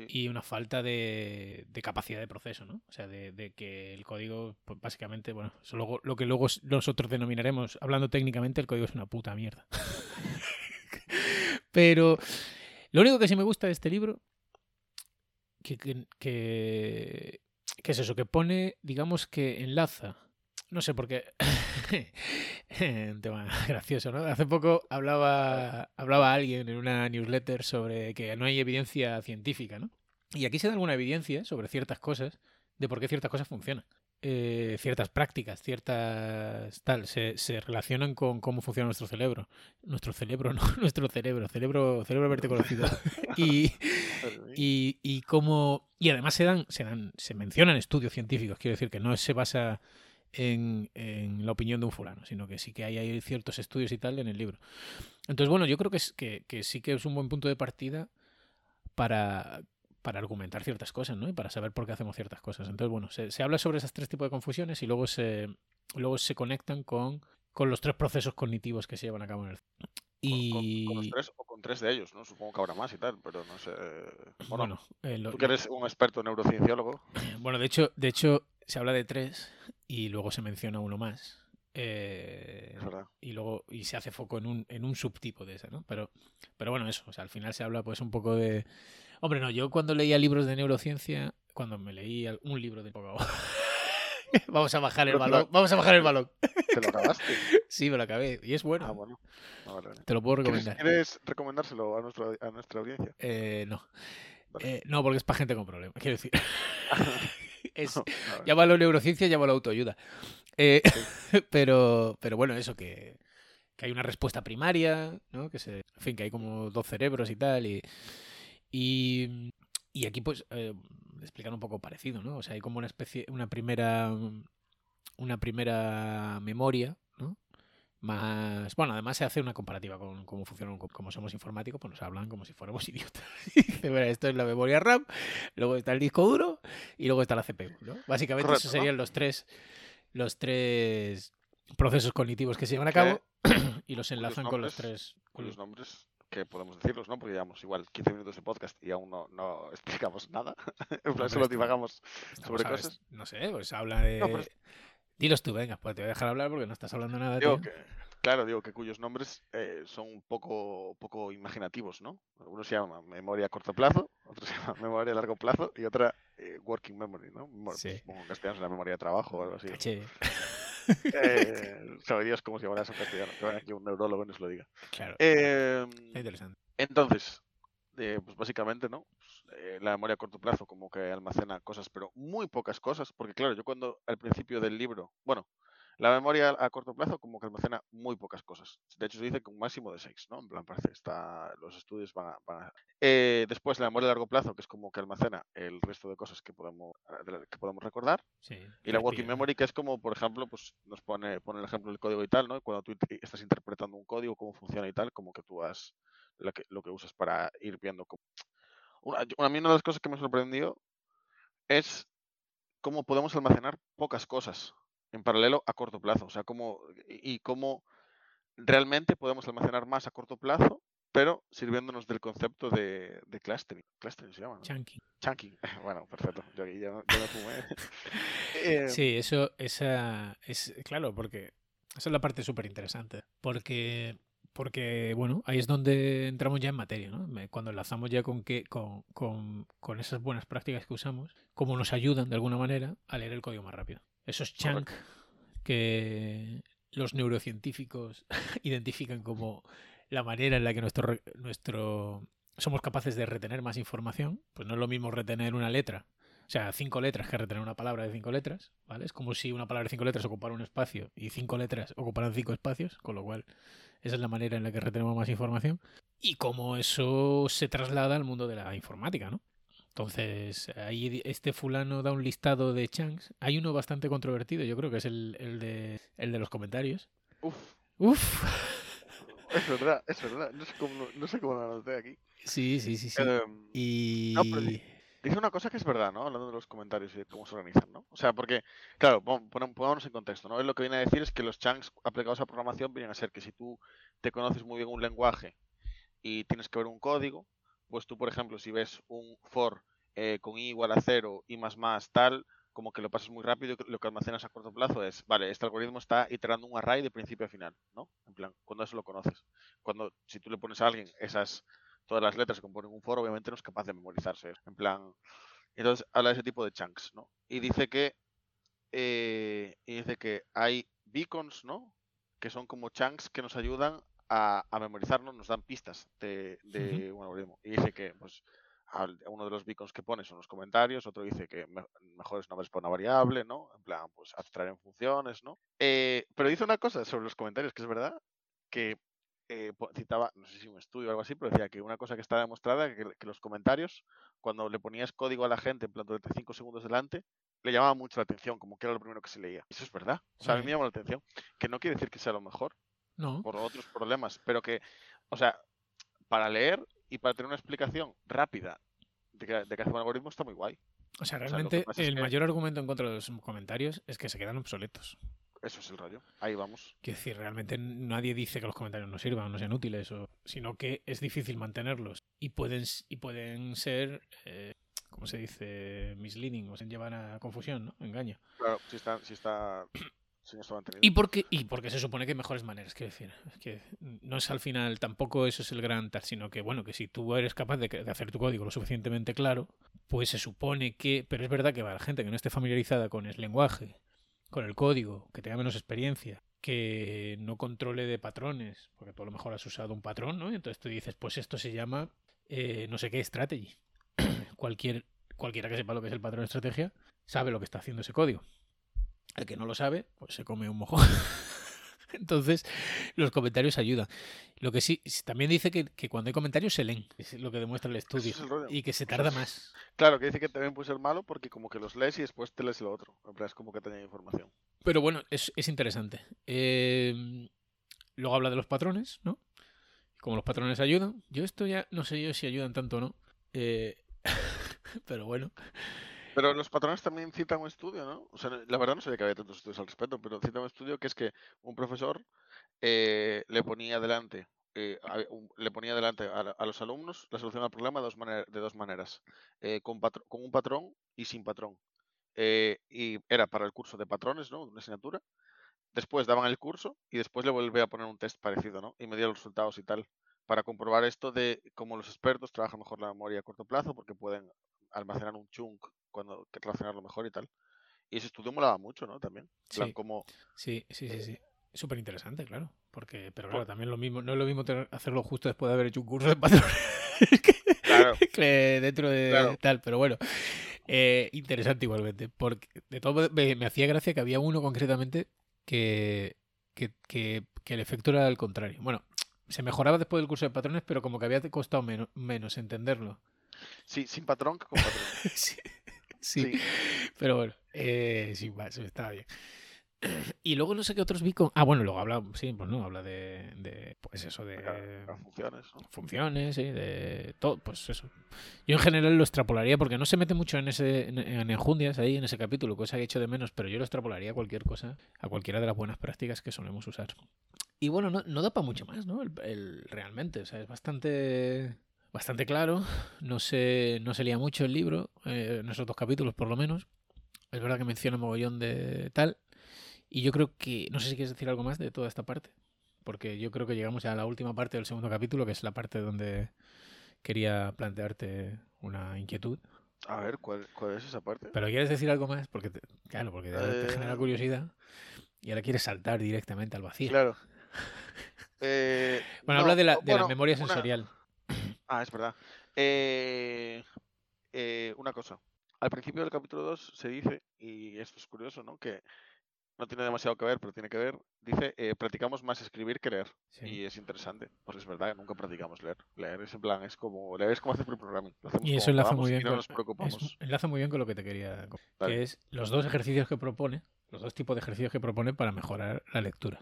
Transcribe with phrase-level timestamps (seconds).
[0.08, 2.82] y una falta de, de capacidad de proceso, ¿no?
[2.88, 7.10] O sea, de, que el código, pues básicamente, bueno, eso luego, lo que luego nosotros
[7.10, 9.66] denominaremos, hablando técnicamente, el código es una puta mierda.
[11.72, 12.18] Pero
[12.92, 14.22] lo único que sí me gusta de este libro,
[15.64, 17.42] que, que, que,
[17.84, 20.18] que es eso, que pone, digamos que enlaza,
[20.70, 21.24] no sé, porque
[23.12, 24.20] un tema gracioso, ¿no?
[24.20, 29.90] Hace poco hablaba, hablaba alguien en una newsletter sobre que no hay evidencia científica, ¿no?
[30.34, 32.40] Y aquí se da alguna evidencia sobre ciertas cosas,
[32.78, 33.86] de por qué ciertas cosas funcionan.
[34.24, 39.48] Eh, ciertas prácticas, ciertas tal, se, se relacionan con cómo funciona nuestro cerebro.
[39.84, 42.88] Nuestro cerebro, no, nuestro cerebro, cerebro, cerebro verte conocido.
[43.38, 43.72] y,
[44.56, 45.88] y, y cómo.
[46.00, 49.34] Y además se dan, se dan, se mencionan estudios científicos, quiero decir que no se
[49.34, 49.80] basa
[50.34, 50.90] en,
[51.46, 54.28] la opinión de un fulano, sino que sí que hay, ciertos estudios y tal en
[54.28, 54.60] el libro.
[55.28, 58.10] Entonces, bueno, yo creo que, es, que, sí que es un buen punto de partida
[58.96, 59.62] para,
[60.02, 61.28] para argumentar ciertas cosas, ¿no?
[61.30, 62.70] Y para saber por qué hacemos ciertas cosas.
[62.70, 65.50] Entonces, bueno, se, habla sobre esos tres tipos de confusiones y luego se,
[65.96, 67.22] luego se conectan con,
[67.54, 69.60] con los tres procesos cognitivos que se llevan a cabo en el
[70.22, 70.86] y...
[70.86, 72.26] Con, los tres o con tres de ellos, ¿no?
[72.26, 73.72] Supongo que habrá más y tal, pero no sé.
[74.50, 77.02] Bueno, bueno eh, lo, tú que eres un experto neurocienciólogo.
[77.40, 79.52] Bueno, de hecho, de hecho, se habla de tres
[79.88, 81.44] y luego se menciona uno más.
[81.74, 82.76] Eh.
[83.22, 85.84] Y luego y se hace foco en un, en un subtipo de ese, ¿no?
[85.88, 86.10] Pero,
[86.58, 88.66] pero bueno, eso, o sea, al final se habla pues un poco de...
[89.22, 93.18] Hombre, no, yo cuando leía libros de neurociencia, cuando me leí un libro de poco
[94.48, 95.48] vamos a bajar el balón.
[95.52, 96.30] Vamos a bajar el balón.
[96.42, 97.24] ¿Te lo acabaste?
[97.70, 98.40] Sí, me lo acabé.
[98.44, 98.86] Y es bueno.
[98.86, 99.20] Ah, bueno.
[99.66, 100.02] Ah, vale, vale.
[100.04, 100.78] Te lo puedo recomendar.
[100.78, 103.14] ¿Quieres recomendárselo a, nuestro, a nuestra audiencia?
[103.20, 103.86] Eh, no.
[104.52, 104.76] Vale.
[104.78, 105.96] Eh, no, porque es para gente con problemas.
[106.00, 106.32] Quiero decir.
[107.76, 108.06] es, no,
[108.46, 109.98] llámalo neurociencia, llámalo autoayuda.
[110.56, 110.82] Eh,
[111.32, 111.42] sí.
[111.50, 113.20] pero, pero bueno, eso que,
[113.76, 115.50] que hay una respuesta primaria, ¿no?
[115.50, 117.66] Que se, en fin, que hay como dos cerebros y tal.
[117.66, 117.82] Y,
[118.72, 119.54] y,
[119.92, 120.46] y aquí, pues,
[121.22, 122.38] explicar un poco parecido, ¿no?
[122.38, 124.16] O sea, hay como una especie, una primera,
[125.18, 127.38] una primera memoria, ¿no?
[128.00, 132.02] Más, bueno, además se hace una comparativa con cómo funciona, como somos informáticos, pues nos
[132.02, 133.24] hablan como si fuéramos idiotas.
[133.56, 135.06] Dice, mira, esto es la memoria RAM,
[135.56, 136.60] luego está el disco duro
[136.98, 137.98] y luego está la CPU, ¿no?
[138.08, 139.02] Básicamente Correcto, esos serían ¿no?
[139.02, 139.48] los tres,
[140.14, 141.34] los tres
[141.76, 143.22] procesos cognitivos que se llevan a cabo
[143.88, 145.16] y los enlazan con los tres.
[145.34, 147.18] Con los nombres que podemos decirlos, ¿no?
[147.18, 150.56] Porque llevamos igual 15 minutos de podcast y aún no, no explicamos nada.
[151.04, 152.02] en plan, solo divagamos
[152.46, 153.02] sobre sabes, cosas.
[153.10, 154.20] No sé, pues habla de.
[154.20, 154.44] No, pero...
[155.18, 157.40] Dilos tú, venga, pues te voy a dejar hablar porque no estás hablando nada.
[157.40, 157.72] Digo que,
[158.22, 162.20] claro, digo que cuyos nombres eh, son un poco, poco imaginativos, ¿no?
[162.46, 165.86] Uno se llama memoria a corto plazo, otro se llama memoria a largo plazo y
[165.86, 167.50] otra eh, working memory, ¿no?
[167.74, 167.98] Sí.
[167.98, 169.70] Supongo en castellano es la memoria de trabajo o algo así.
[169.70, 170.04] Caché.
[171.04, 173.32] Eh, saberías cómo se llamará eso en castellano.
[173.40, 174.68] Que aquí un neurólogo nos lo diga.
[174.92, 175.16] Claro.
[175.20, 176.60] Eh, interesante.
[176.78, 177.42] Entonces,
[177.98, 179.06] eh, pues básicamente, ¿no?
[179.18, 183.12] Pues, eh, la memoria a corto plazo como que almacena cosas, pero muy pocas cosas,
[183.14, 185.48] porque claro, yo cuando al principio del libro, bueno,
[186.00, 188.80] la memoria a corto plazo como que almacena muy pocas cosas.
[188.98, 190.40] De hecho, se dice que un máximo de 6, ¿no?
[190.40, 192.38] En plan, parece que está, los estudios van a...
[192.46, 192.74] Van a...
[193.02, 196.16] Eh, después, la memoria a largo plazo, que es como que almacena el resto de
[196.16, 196.96] cosas que podemos,
[197.50, 198.24] que podemos recordar.
[198.40, 201.66] Sí, y la working memory, que es como, por ejemplo, pues nos pone, pone el
[201.66, 202.62] ejemplo del código y tal, ¿no?
[202.62, 205.96] Cuando tú estás interpretando un código, cómo funciona y tal, como que tú has...
[206.38, 208.22] Lo que, lo que usas para ir viendo cómo...
[209.02, 210.80] Una, a mí una de las cosas que me sorprendió
[211.68, 212.08] es
[212.82, 214.76] cómo podemos almacenar pocas cosas
[215.18, 216.26] en paralelo a corto plazo.
[216.26, 217.84] O sea, cómo y cómo
[218.56, 220.82] realmente podemos almacenar más a corto plazo,
[221.12, 223.84] pero sirviéndonos del concepto de, de clustering.
[224.00, 224.62] Clustering se llama, ¿no?
[224.62, 225.00] Chunking.
[225.22, 225.58] Chunking.
[225.84, 226.44] Bueno, perfecto.
[226.56, 227.54] Yo aquí ya, ya me fumé.
[228.64, 231.54] eh, sí, eso, esa es claro, porque
[231.96, 233.24] esa es la parte súper interesante.
[233.42, 234.18] Porque
[234.58, 237.30] porque bueno, ahí es donde entramos ya en materia, ¿no?
[237.52, 241.94] Cuando enlazamos ya con que con, con, con, esas buenas prácticas que usamos, cómo nos
[241.94, 244.02] ayudan de alguna manera a leer el código más rápido.
[244.28, 244.92] Esos chunk
[245.64, 248.26] que los neurocientíficos
[248.62, 249.64] identifican como
[250.10, 254.76] la manera en la que nuestro, nuestro somos capaces de retener más información, pues no
[254.76, 256.06] es lo mismo retener una letra,
[256.48, 259.04] o sea, cinco letras que retener una palabra de cinco letras, ¿vale?
[259.04, 262.34] Es como si una palabra de cinco letras ocupara un espacio y cinco letras ocuparan
[262.34, 263.44] cinco espacios, con lo cual
[264.02, 265.82] esa es la manera en la que retenemos más información
[266.22, 269.42] y cómo eso se traslada al mundo de la informática, ¿no?
[269.98, 273.34] Entonces, ahí este fulano da un listado de chunks.
[273.40, 277.10] Hay uno bastante controvertido, yo creo que es el, el, de, el de los comentarios.
[277.42, 277.56] Uf.
[277.98, 278.44] Uf.
[279.50, 280.52] Es verdad, es verdad.
[280.52, 282.16] No sé cómo, no sé cómo lo anoté aquí.
[282.46, 283.10] Sí, sí, sí.
[283.10, 283.24] sí.
[283.24, 284.34] Um, y...
[284.36, 286.28] No, pero dice una cosa que es verdad, ¿no?
[286.28, 288.06] Hablando de los comentarios y de cómo se organizan, ¿no?
[288.12, 288.64] O sea, porque,
[289.00, 290.60] claro, pongámonos en contexto, ¿no?
[290.60, 293.16] Él lo que viene a decir es que los chunks aplicados a programación vienen a
[293.16, 293.80] ser que si tú
[294.22, 295.58] te conoces muy bien un lenguaje
[296.22, 297.48] y tienes que ver un código,
[297.90, 299.84] pues tú, por ejemplo, si ves un for
[300.16, 303.44] eh, con i igual a cero, i más más, tal, como que lo pasas muy
[303.44, 306.78] rápido y lo que almacenas a corto plazo es, vale, este algoritmo está iterando un
[306.78, 308.10] array de principio a final, ¿no?
[308.28, 309.44] En plan, cuando eso lo conoces.
[309.82, 311.64] Cuando, si tú le pones a alguien esas,
[312.06, 314.54] todas las letras que componen un for, obviamente no es capaz de memorizarse.
[314.66, 315.14] En plan,
[315.76, 317.30] entonces habla de ese tipo de chunks, ¿no?
[317.48, 318.16] Y dice que,
[318.92, 321.92] eh, y dice que hay beacons, ¿no?
[322.40, 327.12] Que son como chunks que nos ayudan a, a memorizarnos, nos dan pistas de, de
[327.12, 327.18] uh -huh.
[327.18, 327.60] un algoritmo.
[327.64, 328.44] Y dice que, pues,
[329.28, 331.84] uno de los beacons que pone son los comentarios, otro dice que me,
[332.16, 333.70] mejor es nombres por una variable, ¿no?
[333.76, 335.60] En plan, pues abstraer en funciones, ¿no?
[335.80, 338.20] Eh, pero dice una cosa sobre los comentarios, que es verdad,
[338.70, 338.98] que
[339.50, 342.16] eh, citaba, no sé si un estudio o algo así, pero decía que una cosa
[342.16, 344.04] que está demostrada, que, que los comentarios,
[344.42, 347.24] cuando le ponías código a la gente, en plan, durante 5 segundos delante,
[347.64, 349.64] le llamaba mucho la atención, como que era lo primero que se leía.
[349.70, 350.22] Eso es verdad.
[350.38, 351.22] O sea, a mí me llama la atención.
[351.58, 352.76] Que no quiere decir que sea lo mejor,
[353.18, 353.42] No.
[353.42, 354.82] por otros problemas, pero que,
[355.30, 355.60] o sea,
[356.28, 358.80] para leer y para tener una explicación rápida
[359.34, 360.78] de que, de que hace un algoritmo está muy guay.
[361.20, 364.38] O sea, realmente el que- mayor argumento en contra de los comentarios es que se
[364.38, 365.18] quedan obsoletos.
[365.64, 366.22] Eso es el rollo.
[366.40, 366.96] Ahí vamos.
[367.02, 370.76] Quiero decir, realmente nadie dice que los comentarios no sirvan, no sean útiles, o, sino
[370.76, 374.76] que es difícil mantenerlos y pueden, y pueden ser, eh,
[375.10, 376.14] ¿cómo se dice?
[376.18, 377.96] Misleading, o se llevan a confusión, ¿no?
[378.00, 378.40] Engaño.
[378.60, 379.86] Claro, si está, si está,
[381.02, 383.32] Y porque, y porque se supone que hay mejores maneras, quiero decir.
[383.60, 386.94] Que no es al final, tampoco eso es el gran tal, sino que, bueno, que
[386.94, 389.68] si tú eres capaz de, hacer tu código lo suficientemente claro,
[390.08, 391.26] pues se supone que.
[391.28, 393.98] Pero es verdad que para la gente que no esté familiarizada con el lenguaje,
[394.50, 399.26] con el código, que tenga menos experiencia, que no controle de patrones, porque tú a
[399.26, 400.48] lo mejor has usado un patrón, ¿no?
[400.54, 402.10] Entonces tú dices, pues esto se llama
[402.50, 403.78] eh, no sé qué strategy.
[404.56, 406.94] Cualquier, cualquiera que sepa lo que es el patrón de estrategia
[407.26, 408.42] sabe lo que está haciendo ese código.
[409.38, 411.08] El que no lo sabe, pues se come un mojón.
[412.12, 412.66] Entonces,
[413.16, 414.08] los comentarios ayudan.
[414.60, 417.60] Lo que sí, también dice que, que cuando hay comentarios se leen, es lo que
[417.60, 418.68] demuestra el estudio, es el rollo.
[418.70, 419.74] y que se tarda más.
[419.96, 422.52] Claro, que dice que también puede ser malo porque como que los lees y después
[422.52, 423.14] te lees lo otro.
[423.46, 424.50] Es como que te información.
[424.84, 426.26] Pero bueno, es, es interesante.
[426.48, 427.48] Eh,
[428.16, 429.38] luego habla de los patrones, ¿no?
[430.20, 431.24] Como los patrones ayudan.
[431.30, 433.16] Yo esto ya no sé yo si ayudan tanto o no.
[433.54, 433.98] Eh,
[435.06, 435.52] pero bueno.
[436.38, 438.28] Pero los patrones también citan un estudio, ¿no?
[438.32, 440.68] O sea, la verdad no sabía que había tantos estudios al respecto, pero citan un
[440.68, 441.32] estudio que es que
[441.64, 442.24] un profesor
[442.80, 445.00] eh, le ponía delante eh,
[445.58, 448.76] le ponía delante a, los alumnos la solución al problema de dos, maner- de dos
[448.76, 449.24] maneras,
[449.62, 451.80] eh, con, patr- con un patrón y sin patrón.
[452.36, 454.62] Eh, y era para el curso de patrones, ¿no?
[454.62, 455.20] Una asignatura.
[455.94, 458.96] Después daban el curso y después le volvía a poner un test parecido, ¿no?
[459.00, 460.08] Y medía los resultados y tal,
[460.46, 464.14] para comprobar esto de cómo los expertos trabajan mejor la memoria a corto plazo porque
[464.14, 464.48] pueden
[464.92, 465.84] almacenar un chunk
[466.24, 467.48] cuando relacionarlo mejor y tal.
[468.10, 469.20] Y ese estudio molaba mucho, ¿no?
[469.20, 469.48] También.
[469.74, 469.94] Plan, Sí.
[469.94, 471.38] como Sí, sí, sí, sí.
[471.74, 472.72] Súper interesante, claro.
[472.92, 475.88] Porque, pero claro, también lo mismo, no es lo mismo hacerlo justo después de haber
[475.88, 476.66] hecho un curso de patrones
[477.44, 478.16] que, Claro.
[478.34, 479.58] que dentro de Claro.
[479.62, 480.18] tal, pero bueno.
[480.88, 482.30] eh, interesante igualmente.
[482.30, 485.28] Porque de todo me, me hacía gracia que había uno concretamente
[485.66, 486.36] que,
[486.74, 488.80] que, que, que el efecto era al contrario.
[488.82, 489.04] Bueno,
[489.50, 493.20] se mejoraba después del curso de patrones, pero como que había costado menos, menos entenderlo.
[493.86, 495.04] Sí, sin patrón que con patrón.
[495.36, 495.58] sí,
[496.22, 496.42] sí.
[496.54, 496.60] Sí.
[497.18, 498.52] Pero bueno, eh, sí,
[498.84, 499.26] estaba bien.
[500.44, 501.50] Y luego no sé qué otros vi con...
[501.56, 504.58] Ah, bueno, luego habla, sí, pues no, habla de, de pues eso, de
[505.24, 505.82] funciones, ¿no?
[505.90, 508.10] funciones, sí, de todo, pues eso.
[508.68, 511.98] Yo en general lo extrapolaría porque no se mete mucho en ese en, en enjundias
[512.00, 514.34] ahí en ese capítulo, cosa que he hecho de menos, pero yo lo extrapolaría a
[514.36, 517.16] cualquier cosa, a cualquiera de las buenas prácticas que solemos usar.
[517.80, 519.22] Y bueno, no, no da para mucho más, ¿no?
[519.24, 521.76] El, el- realmente, o sea, es bastante
[522.14, 522.84] bastante claro,
[523.22, 526.56] no se no se lía mucho el libro, eh, en esos dos capítulos por lo
[526.56, 526.88] menos.
[527.52, 529.38] Es verdad que menciona mogollón de tal
[530.10, 532.52] y yo creo que no sé si quieres decir algo más de toda esta parte
[533.04, 535.64] porque yo creo que llegamos ya a la última parte del segundo capítulo, que es
[535.64, 536.50] la parte donde
[537.22, 539.60] quería plantearte una inquietud.
[540.10, 541.48] A ver, ¿cuál, cuál es esa parte?
[541.54, 542.50] Pero ¿quieres decir algo más?
[542.50, 544.18] Porque te, claro, porque te, te genera Eh.
[544.18, 544.74] curiosidad
[545.40, 547.10] y ahora quieres saltar directamente al vacío.
[547.10, 547.36] Claro.
[548.60, 551.08] Eh, Bueno, no, habla de la, memoria una- sensorial.
[551.88, 552.36] Ah, es verdad.
[552.76, 553.84] Eh,
[554.54, 555.40] eh, una cosa.
[555.80, 558.78] Al principio del capítulo 2 se dice, y esto es curioso, ¿no?
[558.78, 559.04] Que
[559.78, 561.20] no tiene demasiado que ver, pero tiene que ver.
[561.42, 563.28] Dice, eh, practicamos más escribir que leer.
[563.52, 563.66] Sí.
[563.68, 564.50] Y es interesante.
[564.66, 565.98] Pues es verdad, nunca practicamos leer.
[566.16, 568.34] Leer es en plan, es como, leer es como hacer pre-programming.
[568.64, 570.16] Y eso enlaza muy y bien no con, nos preocupamos.
[570.22, 571.68] es- enlaza muy bien con lo que te quería
[572.00, 572.16] Vale.
[572.16, 575.52] que es los dos ejercicios que propone, los dos tipos de ejercicios que propone para
[575.52, 576.60] mejorar la lectura.